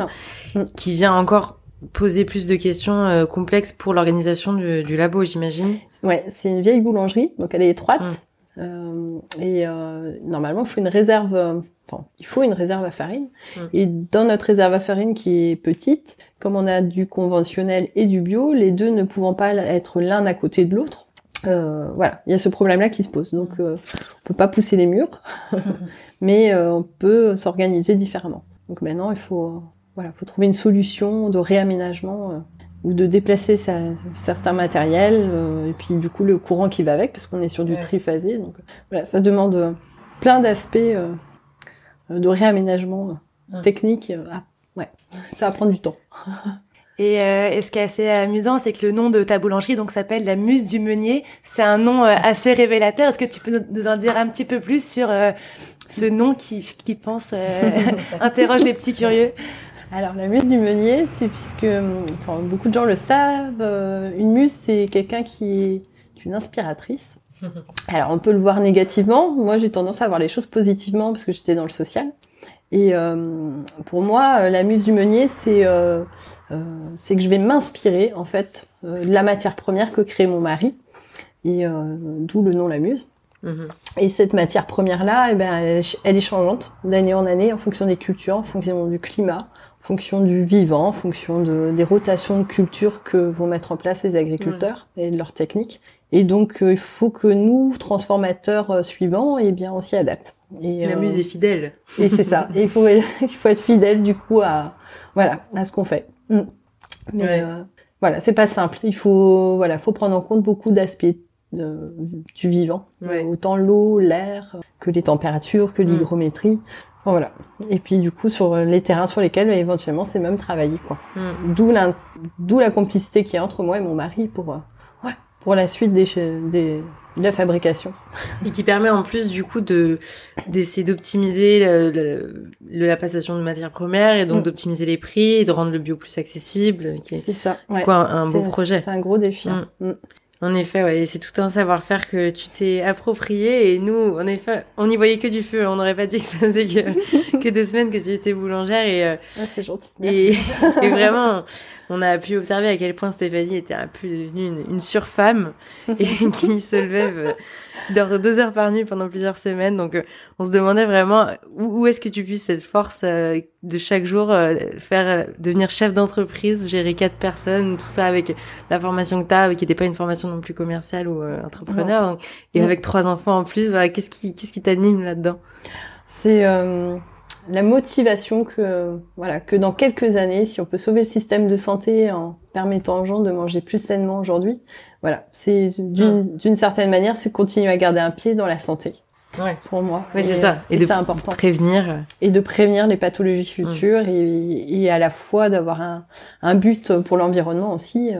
mm. 0.55 0.65
qui 0.75 0.93
vient 0.93 1.13
encore 1.13 1.57
poser 1.91 2.25
plus 2.25 2.47
de 2.47 2.55
questions 2.55 3.05
euh, 3.05 3.25
complexes 3.25 3.71
pour 3.71 3.93
l'organisation 3.93 4.53
du, 4.53 4.83
du, 4.83 4.95
labo, 4.95 5.23
j'imagine. 5.23 5.77
Ouais, 6.03 6.25
c'est 6.29 6.49
une 6.49 6.61
vieille 6.61 6.81
boulangerie, 6.81 7.33
donc 7.39 7.53
elle 7.53 7.63
est 7.63 7.69
étroite. 7.69 8.01
Hum. 8.01 8.13
Euh, 8.59 9.19
et 9.39 9.67
euh, 9.67 10.17
normalement, 10.23 10.61
il 10.61 10.67
faut 10.67 10.79
une 10.79 10.87
réserve. 10.87 11.35
Euh, 11.35 11.59
enfin, 11.89 12.05
il 12.19 12.25
faut 12.25 12.43
une 12.43 12.53
réserve 12.53 12.83
à 12.83 12.91
farine. 12.91 13.27
Hum. 13.57 13.69
Et 13.73 13.85
dans 13.85 14.25
notre 14.25 14.45
réserve 14.45 14.73
à 14.73 14.79
farine 14.79 15.13
qui 15.13 15.49
est 15.51 15.55
petite, 15.55 16.17
comme 16.39 16.55
on 16.55 16.67
a 16.67 16.81
du 16.81 17.07
conventionnel 17.07 17.87
et 17.95 18.05
du 18.05 18.21
bio, 18.21 18.53
les 18.53 18.71
deux 18.71 18.89
ne 18.89 19.03
pouvant 19.03 19.33
pas 19.33 19.53
être 19.53 20.01
l'un 20.01 20.25
à 20.25 20.33
côté 20.33 20.65
de 20.65 20.75
l'autre, 20.75 21.07
euh, 21.45 21.89
voilà, 21.95 22.21
il 22.25 22.31
y 22.31 22.33
a 22.33 22.39
ce 22.39 22.49
problème-là 22.49 22.89
qui 22.89 23.03
se 23.03 23.09
pose. 23.09 23.31
Donc, 23.31 23.59
euh, 23.59 23.75
on 23.75 24.27
peut 24.27 24.33
pas 24.33 24.47
pousser 24.47 24.77
les 24.77 24.85
murs, 24.85 25.21
mais 26.21 26.55
on 26.55 26.83
peut 26.83 27.35
s'organiser 27.35 27.95
différemment. 27.95 28.43
Donc 28.69 28.81
maintenant, 28.81 29.11
il 29.11 29.17
faut 29.17 29.61
voilà, 29.95 30.11
faut 30.17 30.25
trouver 30.25 30.47
une 30.47 30.53
solution 30.53 31.29
de 31.29 31.37
réaménagement 31.37 32.31
euh, 32.31 32.39
ou 32.83 32.93
de 32.93 33.05
déplacer 33.05 33.57
sa, 33.57 33.77
certains 34.15 34.53
matériels 34.53 35.29
euh, 35.31 35.69
et 35.69 35.73
puis 35.73 35.95
du 35.95 36.09
coup 36.09 36.23
le 36.23 36.37
courant 36.37 36.67
qui 36.67 36.83
va 36.83 36.93
avec 36.93 37.13
parce 37.13 37.27
qu'on 37.27 37.41
est 37.41 37.49
sur 37.49 37.63
du 37.63 37.77
triphasé. 37.77 38.37
Donc 38.37 38.55
voilà, 38.89 39.05
ça 39.05 39.19
demande 39.19 39.55
euh, 39.55 39.71
plein 40.19 40.39
d'aspects 40.39 40.77
de 42.09 42.27
réaménagement 42.27 43.19
technique. 43.61 44.11
Ah, 44.31 44.43
ouais, 44.75 44.89
ça 45.35 45.47
va 45.47 45.51
prendre 45.51 45.71
du 45.71 45.79
temps. 45.79 45.95
Et, 46.99 47.17
ce 47.63 47.71
qui 47.71 47.79
est 47.79 47.83
assez 47.83 48.07
amusant, 48.07 48.59
c'est 48.59 48.71
que 48.71 48.85
le 48.85 48.91
nom 48.91 49.09
de 49.09 49.23
ta 49.23 49.39
boulangerie 49.39 49.75
donc 49.75 49.89
s'appelle 49.89 50.25
la 50.25 50.35
Muse 50.35 50.67
du 50.67 50.77
Meunier. 50.77 51.23
C'est 51.43 51.63
un 51.63 51.79
nom 51.79 52.03
assez 52.03 52.53
révélateur. 52.53 53.09
Est-ce 53.09 53.17
que 53.17 53.25
tu 53.25 53.39
peux 53.39 53.63
nous 53.71 53.87
en 53.87 53.97
dire 53.97 54.15
un 54.15 54.27
petit 54.27 54.45
peu 54.45 54.59
plus 54.59 54.87
sur 54.87 55.09
ce 55.89 56.05
nom 56.05 56.35
qui, 56.35 56.61
qui 56.85 56.93
pense 56.93 57.33
interroge 58.21 58.63
les 58.63 58.75
petits 58.75 58.93
curieux? 58.93 59.31
Alors 59.93 60.15
la 60.15 60.27
muse 60.27 60.47
du 60.47 60.57
meunier, 60.57 61.05
c'est 61.13 61.27
puisque 61.27 61.67
enfin, 62.21 62.39
beaucoup 62.41 62.69
de 62.69 62.73
gens 62.73 62.85
le 62.85 62.95
savent, 62.95 63.61
euh, 63.61 64.11
une 64.17 64.31
muse 64.31 64.53
c'est 64.59 64.87
quelqu'un 64.87 65.21
qui 65.21 65.81
est 66.15 66.25
une 66.25 66.33
inspiratrice. 66.33 67.19
Alors 67.87 68.09
on 68.09 68.17
peut 68.17 68.31
le 68.31 68.39
voir 68.39 68.59
négativement, 68.59 69.31
moi 69.31 69.57
j'ai 69.57 69.69
tendance 69.69 70.01
à 70.01 70.07
voir 70.07 70.19
les 70.19 70.27
choses 70.27 70.47
positivement 70.47 71.11
parce 71.11 71.25
que 71.25 71.31
j'étais 71.31 71.53
dans 71.53 71.63
le 71.63 71.69
social. 71.69 72.07
Et 72.71 72.95
euh, 72.95 73.51
pour 73.85 74.01
moi, 74.01 74.49
la 74.49 74.63
muse 74.63 74.85
du 74.85 74.93
meunier, 74.93 75.27
c'est 75.27 75.63
euh, 75.63 76.03
c'est 76.95 77.15
que 77.15 77.21
je 77.21 77.29
vais 77.29 77.37
m'inspirer 77.37 78.13
en 78.15 78.25
fait 78.25 78.67
de 78.83 79.11
la 79.11 79.21
matière 79.21 79.55
première 79.55 79.91
que 79.91 80.01
crée 80.01 80.25
mon 80.25 80.39
mari, 80.39 80.75
et 81.45 81.65
d'où 82.19 82.41
le 82.41 82.53
nom 82.53 82.67
la 82.67 82.79
muse. 82.79 83.07
Mhm. 83.43 83.67
Et 83.97 84.09
cette 84.09 84.33
matière 84.33 84.65
première 84.65 85.03
là, 85.03 85.29
eh 85.31 85.35
ben, 85.35 85.81
elle 86.03 86.17
est 86.17 86.21
changeante 86.21 86.71
d'année 86.83 87.13
en 87.13 87.25
année 87.25 87.53
en 87.53 87.57
fonction 87.57 87.85
des 87.85 87.97
cultures, 87.97 88.37
en 88.37 88.43
fonction 88.43 88.87
du 88.87 88.99
climat, 88.99 89.49
fonction 89.83 90.23
du 90.23 90.45
vivant, 90.45 90.93
fonction 90.93 91.43
de, 91.43 91.73
des 91.75 91.83
rotations 91.83 92.39
de 92.39 92.45
culture 92.45 93.03
que 93.03 93.17
vont 93.17 93.47
mettre 93.47 93.73
en 93.73 93.77
place 93.77 94.01
les 94.03 94.15
agriculteurs 94.15 94.87
et 94.95 95.11
de 95.11 95.17
leurs 95.17 95.33
techniques. 95.33 95.81
Et 96.13 96.23
donc, 96.23 96.63
euh, 96.63 96.71
il 96.71 96.77
faut 96.77 97.09
que 97.09 97.27
nous, 97.27 97.75
transformateurs 97.77 98.71
euh, 98.71 98.83
suivants, 98.83 99.37
eh 99.37 99.51
bien, 99.51 99.73
on 99.73 99.81
s'y 99.81 99.97
adapte. 99.97 100.37
Et, 100.61 100.85
La 100.85 100.95
muse 100.95 101.19
est 101.19 101.23
fidèle. 101.23 101.73
Et 101.99 102.07
c'est 102.07 102.23
ça. 102.23 102.47
Et 102.55 102.63
il 102.63 102.69
faut, 102.69 102.87
il 103.21 103.27
faut 103.27 103.49
être 103.49 103.61
fidèle, 103.61 104.03
du 104.03 104.15
coup, 104.15 104.39
à, 104.39 104.75
voilà, 105.15 105.41
à 105.53 105.65
ce 105.65 105.73
qu'on 105.73 105.83
fait. 105.83 106.07
Mm. 106.29 106.41
Mais 107.11 107.41
euh, 107.41 107.63
voilà, 107.99 108.21
c'est 108.21 108.33
pas 108.33 108.47
simple. 108.47 108.79
Il 108.83 108.95
faut, 108.95 109.57
voilà, 109.57 109.79
faut 109.79 109.91
prendre 109.91 110.15
en 110.15 110.21
compte 110.21 110.43
beaucoup 110.43 110.71
d'aspects 110.71 111.05
du 111.51 112.49
vivant, 112.49 112.87
autant 113.29 113.57
l'eau, 113.57 113.99
l'air, 113.99 114.55
que 114.79 114.89
les 114.89 115.03
températures, 115.03 115.73
que 115.73 115.83
mm. 115.83 115.85
l'hygrométrie. 115.85 116.59
Voilà. 117.05 117.31
Et 117.69 117.79
puis 117.79 117.99
du 117.99 118.11
coup 118.11 118.29
sur 118.29 118.55
les 118.55 118.81
terrains 118.81 119.07
sur 119.07 119.21
lesquels 119.21 119.51
éventuellement 119.51 120.05
c'est 120.05 120.19
même 120.19 120.37
travailler 120.37 120.77
quoi. 120.87 120.97
Mm. 121.15 121.53
D'où 121.53 121.71
la 121.71 121.93
d'où 122.39 122.59
la 122.59 122.71
complicité 122.71 123.23
qu'il 123.23 123.35
y 123.35 123.37
a 123.37 123.43
entre 123.43 123.63
moi 123.63 123.77
et 123.77 123.81
mon 123.81 123.95
mari 123.95 124.27
pour 124.27 124.53
euh, 124.53 124.57
ouais, 125.03 125.15
pour 125.41 125.55
la 125.55 125.67
suite 125.67 125.91
des, 125.91 126.05
des 126.49 126.81
de 127.17 127.23
la 127.23 127.31
fabrication. 127.31 127.93
Et 128.45 128.51
qui 128.51 128.63
permet 128.63 128.89
en 128.89 129.03
plus 129.03 129.29
du 129.29 129.43
coup 129.43 129.61
de 129.61 129.99
d'essayer 130.47 130.83
d'optimiser 130.83 131.59
la 132.69 132.97
passation 132.97 133.37
de 133.37 133.43
matières 133.43 133.71
premières 133.71 134.15
et 134.15 134.25
donc 134.25 134.39
mm. 134.39 134.43
d'optimiser 134.43 134.85
les 134.85 134.97
prix 134.97 135.33
et 135.33 135.45
de 135.45 135.51
rendre 135.51 135.71
le 135.71 135.79
bio 135.79 135.95
plus 135.95 136.17
accessible. 136.17 136.95
C'est 137.03 137.33
ça. 137.33 137.57
Ouais. 137.69 137.83
Quoi, 137.83 137.95
un, 137.95 138.29
beau 138.29 138.43
projet. 138.43 138.81
C'est 138.81 138.91
un 138.91 138.99
gros 138.99 139.17
défi. 139.17 139.49
Hein. 139.49 139.67
Mm. 139.79 139.91
En 140.43 140.53
effet, 140.55 140.83
ouais, 140.83 141.05
c'est 141.05 141.19
tout 141.19 141.41
un 141.41 141.47
savoir-faire 141.47 142.05
que 142.09 142.29
tu 142.29 142.49
t'es 142.49 142.81
approprié 142.81 143.73
et 143.73 143.79
nous, 143.79 144.17
en 144.17 144.27
effet, 144.27 144.65
on 144.75 144.87
n'y 144.87 144.97
voyait 144.97 145.17
que 145.17 145.29
du 145.29 145.41
feu. 145.41 145.65
On 145.65 145.77
n'aurait 145.77 145.95
pas 145.95 146.05
dit 146.05 146.17
que 146.17 146.25
ça 146.25 146.37
faisait 146.37 146.65
que, 146.65 147.37
que, 147.41 147.47
deux 147.47 147.63
semaines 147.63 147.89
que 147.89 147.97
tu 147.97 148.09
étais 148.09 148.33
boulangère 148.33 148.85
et 148.85 149.05
euh, 149.05 149.15
ah, 149.39 149.43
c'est 149.55 149.63
gentil. 149.63 149.93
Et, 150.03 150.33
et, 150.81 150.89
vraiment, 150.89 151.45
on 151.93 152.01
a 152.01 152.17
pu 152.17 152.37
observer 152.37 152.69
à 152.69 152.77
quel 152.77 152.95
point 152.95 153.11
Stéphanie 153.11 153.57
était 153.57 153.75
un 153.75 153.87
peu 153.87 154.07
devenue 154.07 154.47
une, 154.47 154.65
une 154.67 154.79
surfemme 154.79 155.53
et 155.99 156.05
qui 156.33 156.59
se 156.59 156.75
levait, 156.75 157.03
euh, 157.03 157.33
qui 157.85 157.93
dort 157.93 158.17
deux 158.19 158.39
heures 158.39 158.51
par 158.51 158.71
nuit 158.71 158.83
pendant 158.83 159.07
plusieurs 159.07 159.37
semaines. 159.37 159.77
Donc, 159.77 159.93
euh, 159.93 160.01
on 160.39 160.45
se 160.45 160.49
demandait 160.49 160.85
vraiment 160.85 161.27
où, 161.55 161.85
est-ce 161.85 162.01
que 162.01 162.09
tu 162.09 162.23
puisses 162.23 162.45
cette 162.45 162.63
force 162.63 163.01
euh, 163.03 163.39
de 163.61 163.77
chaque 163.77 164.05
jour 164.05 164.33
faire 164.79 165.27
devenir 165.37 165.69
chef 165.69 165.93
d'entreprise, 165.93 166.67
gérer 166.67 166.95
quatre 166.95 167.15
personnes, 167.15 167.77
tout 167.77 167.85
ça 167.85 168.05
avec 168.05 168.35
la 168.69 168.79
formation 168.79 169.23
que 169.23 169.29
tu 169.29 169.35
as, 169.35 169.53
qui 169.53 169.63
n'était 169.63 169.75
pas 169.75 169.85
une 169.85 169.95
formation 169.95 170.29
non 170.29 170.41
plus 170.41 170.53
commerciale 170.53 171.07
ou 171.07 171.23
entrepreneur, 171.23 172.17
et 172.53 172.61
avec 172.61 172.81
trois 172.81 173.07
enfants 173.07 173.37
en 173.37 173.43
plus. 173.45 173.69
Voilà, 173.69 173.87
qu'est-ce 173.87 174.09
qui, 174.09 174.35
qu'est-ce 174.35 174.51
qui 174.51 174.61
t'anime 174.61 175.01
là-dedans? 175.03 175.39
C'est 176.05 176.43
la 177.49 177.63
motivation 177.63 178.43
que 178.43 178.99
voilà 179.17 179.39
que 179.39 179.55
dans 179.55 179.71
quelques 179.71 180.15
années, 180.15 180.45
si 180.45 180.61
on 180.61 180.65
peut 180.65 180.77
sauver 180.77 181.01
le 181.01 181.07
système 181.07 181.47
de 181.47 181.57
santé 181.57 182.11
en 182.11 182.37
permettant 182.53 183.01
aux 183.01 183.05
gens 183.05 183.19
de 183.19 183.31
manger 183.31 183.61
plus 183.61 183.83
sainement 183.83 184.19
aujourd'hui, 184.19 184.61
voilà, 185.01 185.25
c'est 185.31 185.69
d'une 185.79 186.37
mm. 186.43 186.55
certaine 186.55 186.89
manière, 186.89 187.17
c'est 187.17 187.31
continuer 187.31 187.67
à 187.69 187.77
garder 187.77 187.99
un 187.99 188.11
pied 188.11 188.35
dans 188.35 188.47
la 188.47 188.59
santé. 188.59 188.93
Ouais. 189.39 189.57
pour 189.65 189.81
moi. 189.81 190.05
Oui, 190.13 190.23
c'est 190.23 190.39
ça. 190.39 190.59
Et, 190.69 190.75
Et 190.75 190.77
de 190.77 190.85
c'est 190.85 190.91
important. 190.91 191.31
Prévenir. 191.31 192.05
Et 192.21 192.29
de 192.29 192.39
prévenir 192.39 192.85
les 192.85 192.97
pathologies 192.97 193.45
futures 193.45 194.07
et, 194.07 194.83
et 194.83 194.91
à 194.91 194.99
la 194.99 195.09
fois 195.09 195.49
d'avoir 195.49 195.81
un, 195.81 196.05
un 196.43 196.53
but 196.53 196.99
pour 196.99 197.17
l'environnement 197.17 197.73
aussi. 197.73 198.11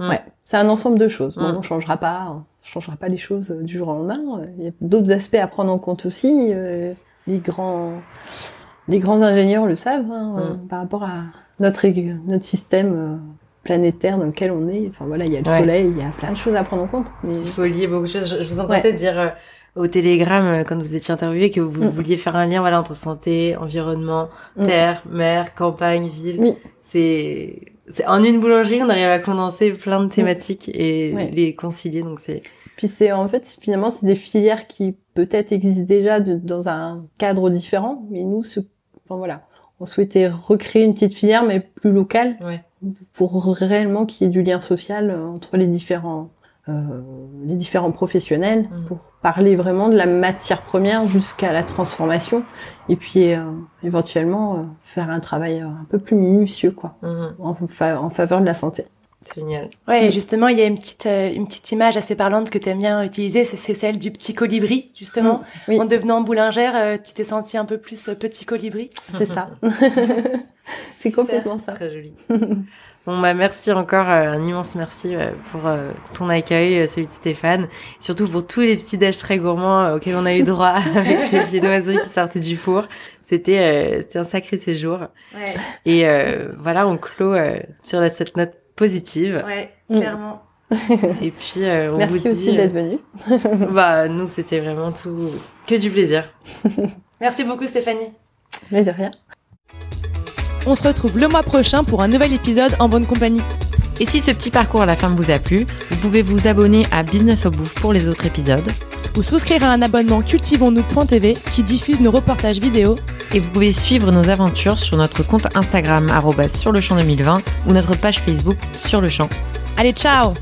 Mm. 0.00 0.08
Ouais, 0.08 0.20
c'est 0.42 0.56
un 0.56 0.68
ensemble 0.68 0.98
de 0.98 1.08
choses. 1.08 1.36
Bon, 1.36 1.52
Mm. 1.52 1.56
on 1.58 1.62
changera 1.62 1.96
pas, 1.96 2.26
on 2.30 2.42
changera 2.62 2.96
pas 2.96 3.08
les 3.08 3.16
choses 3.16 3.50
du 3.62 3.78
jour 3.78 3.88
au 3.88 3.92
lendemain. 3.92 4.42
Il 4.58 4.64
y 4.64 4.68
a 4.68 4.72
d'autres 4.80 5.12
aspects 5.12 5.36
à 5.36 5.46
prendre 5.46 5.72
en 5.72 5.78
compte 5.78 6.04
aussi. 6.04 6.50
Euh, 6.52 6.92
les 7.26 7.38
grands, 7.38 7.92
les 8.88 8.98
grands 8.98 9.20
ingénieurs 9.22 9.66
le 9.66 9.74
savent 9.76 10.10
hein, 10.10 10.34
Mm. 10.36 10.38
euh, 10.40 10.54
par 10.68 10.80
rapport 10.80 11.02
à 11.04 11.24
notre 11.60 11.86
notre 12.28 12.44
système 12.44 12.92
euh, 12.94 13.16
planétaire 13.64 14.18
dans 14.18 14.26
lequel 14.26 14.52
on 14.52 14.68
est. 14.68 14.88
Enfin 14.90 15.06
voilà, 15.06 15.24
il 15.24 15.32
y 15.32 15.36
a 15.36 15.40
le 15.40 15.48
Ouais. 15.50 15.58
soleil, 15.58 15.90
il 15.90 15.98
y 16.02 16.06
a 16.06 16.10
plein 16.10 16.30
de 16.32 16.36
choses 16.36 16.54
à 16.54 16.62
prendre 16.62 16.82
en 16.84 16.86
compte. 16.86 17.06
Mais 17.24 17.34
Il 17.34 17.48
faut 17.48 17.64
lier 17.64 17.86
beaucoup 17.86 18.04
de 18.04 18.08
choses. 18.10 18.38
Je, 18.40 18.46
vous 18.46 18.58
Ouais. 18.60 18.64
entendais 18.64 18.92
dire 18.92 19.18
euh, 19.18 19.28
au 19.74 19.86
télégramme, 19.88 20.46
euh, 20.46 20.64
quand 20.64 20.78
vous 20.78 20.94
étiez 20.94 21.12
interviewé, 21.12 21.50
que 21.50 21.60
vous 21.60 21.84
Mm. 21.84 21.88
vouliez 21.88 22.16
faire 22.16 22.36
un 22.36 22.46
lien 22.46 22.60
voilà, 22.60 22.78
entre 22.78 22.94
santé, 22.94 23.56
environnement, 23.56 24.28
Mm. 24.56 24.66
terre, 24.66 25.02
mer, 25.10 25.54
campagne, 25.54 26.06
ville. 26.08 26.36
Oui. 26.40 26.52
C'est, 26.82 27.60
c'est 27.88 28.06
en 28.06 28.22
une 28.22 28.38
boulangerie, 28.40 28.82
on 28.82 28.88
arrive 28.88 29.06
à 29.08 29.18
condenser 29.18 29.72
plein 29.72 30.00
de 30.02 30.08
thématiques 30.08 30.70
et 30.72 31.12
Ouais. 31.14 31.30
les 31.32 31.54
concilier. 31.54 32.02
Donc 32.02 32.20
c'est 32.20 32.42
Puis 32.76 32.88
c'est 32.88 33.10
en 33.10 33.26
fait 33.26 33.44
finalement 33.60 33.90
c'est 33.90 34.06
des 34.06 34.14
filières 34.14 34.66
qui 34.68 34.94
peut-être 35.14 35.50
existent 35.50 35.84
déjà 35.84 36.20
de- 36.20 36.34
dans 36.36 36.68
un 36.68 37.06
cadre 37.18 37.48
différent, 37.50 38.04
mais 38.10 38.22
nous, 38.22 38.42
ce- 38.44 38.60
enfin 39.08 39.16
voilà, 39.16 39.42
on 39.80 39.86
souhaitait 39.86 40.28
recréer 40.28 40.84
une 40.84 40.94
petite 40.94 41.14
filière 41.14 41.44
mais 41.44 41.60
plus 41.60 41.92
locale 41.92 42.36
Ouais. 42.44 42.62
pour 43.14 43.44
réellement 43.56 44.04
qu'il 44.06 44.26
y 44.26 44.28
ait 44.28 44.32
du 44.32 44.42
lien 44.42 44.60
social 44.60 45.10
euh, 45.10 45.26
entre 45.28 45.56
les 45.56 45.66
différents 45.66 46.28
euh, 46.68 47.00
les 47.44 47.54
différents 47.54 47.92
professionnels 47.92 48.68
Mhm. 48.72 48.84
pour 48.86 48.98
parler 49.22 49.54
vraiment 49.54 49.88
de 49.88 49.94
la 49.96 50.06
matière 50.06 50.62
première 50.62 51.06
jusqu'à 51.06 51.52
la 51.52 51.62
transformation 51.62 52.42
et 52.88 52.96
puis 52.96 53.32
euh, 53.34 53.44
éventuellement 53.84 54.54
euh, 54.56 54.62
faire 54.82 55.08
un 55.10 55.20
travail 55.20 55.60
un 55.60 55.86
peu 55.88 55.98
plus 56.00 56.16
minutieux 56.16 56.72
quoi 56.72 56.96
en, 57.38 57.54
fa- 57.68 58.00
en 58.00 58.10
faveur 58.10 58.40
de 58.40 58.46
la 58.46 58.54
santé. 58.54 58.84
C'est 59.26 59.40
génial. 59.40 59.68
Ouais, 59.88 60.06
et 60.06 60.10
justement, 60.10 60.48
il 60.48 60.58
y 60.58 60.62
a 60.62 60.66
une 60.66 60.78
petite, 60.78 61.06
euh, 61.06 61.30
une 61.32 61.46
petite 61.46 61.70
image 61.72 61.96
assez 61.96 62.14
parlante 62.16 62.48
que 62.50 62.58
tu 62.58 62.68
aimes 62.68 62.78
bien 62.78 63.02
utiliser, 63.04 63.44
c'est 63.44 63.74
celle 63.74 63.98
du 63.98 64.10
petit 64.10 64.34
colibri, 64.34 64.90
justement. 64.98 65.42
Oui. 65.68 65.80
En 65.80 65.84
devenant 65.84 66.20
boulangère, 66.22 66.72
euh, 66.76 66.96
tu 66.96 67.12
t'es 67.12 67.24
sentie 67.24 67.56
un 67.58 67.64
peu 67.64 67.78
plus 67.78 68.08
euh, 68.08 68.14
petit 68.14 68.44
colibri. 68.44 68.90
C'est 69.18 69.26
ça. 69.26 69.50
c'est 71.00 71.12
complètement 71.12 71.58
ça. 71.58 71.72
Très 71.72 71.90
joli. 71.90 72.12
Bon 73.06 73.20
bah 73.20 73.34
merci 73.34 73.70
encore, 73.70 74.10
euh, 74.10 74.32
un 74.32 74.42
immense 74.42 74.74
merci 74.74 75.14
euh, 75.14 75.30
pour 75.52 75.68
euh, 75.68 75.92
ton 76.14 76.28
accueil, 76.28 76.88
celui 76.88 77.06
de 77.06 77.12
Stéphane, 77.12 77.68
surtout 78.00 78.26
pour 78.26 78.44
tous 78.44 78.62
les 78.62 78.74
petits 78.76 78.98
déj 78.98 79.16
très 79.18 79.38
gourmands 79.38 79.94
auxquels 79.94 80.16
on 80.16 80.26
a 80.26 80.34
eu 80.34 80.42
droit 80.42 80.74
avec 80.96 81.30
les 81.30 81.38
viennoiseries 81.44 82.00
qui 82.00 82.08
sortaient 82.08 82.40
du 82.40 82.56
four. 82.56 82.82
C'était 83.22 83.60
euh, 83.60 84.02
c'était 84.02 84.18
un 84.18 84.24
sacré 84.24 84.56
séjour. 84.58 84.98
Ouais, 85.36 85.54
Et 85.84 86.04
euh, 86.08 86.48
voilà, 86.58 86.88
on 86.88 86.96
clôt 86.96 87.32
euh, 87.32 87.60
sur 87.84 88.00
la- 88.00 88.10
cette 88.10 88.36
note 88.36 88.54
positive. 88.76 89.42
ouais, 89.46 89.72
clairement. 89.90 90.42
Et 91.22 91.30
puis 91.30 91.62
euh, 91.64 91.92
on 91.94 91.98
Merci 91.98 92.18
vous 92.18 92.26
aussi 92.26 92.50
dit, 92.50 92.56
d'être 92.56 92.74
venu. 92.74 92.98
euh, 93.30 93.66
bah 93.70 94.08
nous 94.08 94.26
c'était 94.26 94.58
vraiment 94.58 94.90
tout 94.90 95.30
que 95.66 95.76
du 95.76 95.90
plaisir. 95.90 96.24
Merci 97.20 97.44
beaucoup, 97.44 97.66
Stéphanie. 97.66 98.10
Mais 98.72 98.82
de 98.82 98.90
rien. 98.90 99.10
On 100.66 100.74
se 100.74 100.82
retrouve 100.86 101.16
le 101.18 101.28
mois 101.28 101.44
prochain 101.44 101.84
pour 101.84 102.02
un 102.02 102.08
nouvel 102.08 102.32
épisode 102.32 102.74
en 102.80 102.88
bonne 102.88 103.06
compagnie. 103.06 103.42
Et 104.00 104.06
si 104.06 104.20
ce 104.20 104.32
petit 104.32 104.50
parcours 104.50 104.82
à 104.82 104.86
la 104.86 104.96
fin 104.96 105.08
vous 105.08 105.30
a 105.30 105.38
plu, 105.38 105.66
vous 105.90 105.96
pouvez 105.98 106.22
vous 106.22 106.48
abonner 106.48 106.84
à 106.90 107.02
Business 107.04 107.46
au 107.46 107.50
Bouffe 107.50 107.74
pour 107.76 107.92
les 107.92 108.08
autres 108.08 108.26
épisodes. 108.26 108.68
Ou 109.16 109.22
souscrire 109.22 109.64
à 109.64 109.68
un 109.68 109.82
abonnement 109.82 110.20
cultivons-nous.tv 110.20 111.34
qui 111.50 111.62
diffuse 111.62 112.00
nos 112.00 112.10
reportages 112.10 112.58
vidéo 112.58 112.96
Et 113.32 113.40
vous 113.40 113.48
pouvez 113.50 113.72
suivre 113.72 114.12
nos 114.12 114.28
aventures 114.28 114.78
sur 114.78 114.96
notre 114.96 115.22
compte 115.22 115.46
Instagram 115.56 116.08
sur 116.54 116.72
le 116.72 116.80
champ 116.80 116.96
2020 116.96 117.42
ou 117.68 117.72
notre 117.72 117.96
page 117.96 118.20
Facebook 118.20 118.58
sur 118.76 119.00
le 119.00 119.08
champ. 119.08 119.28
Allez, 119.78 119.92
ciao 119.92 120.34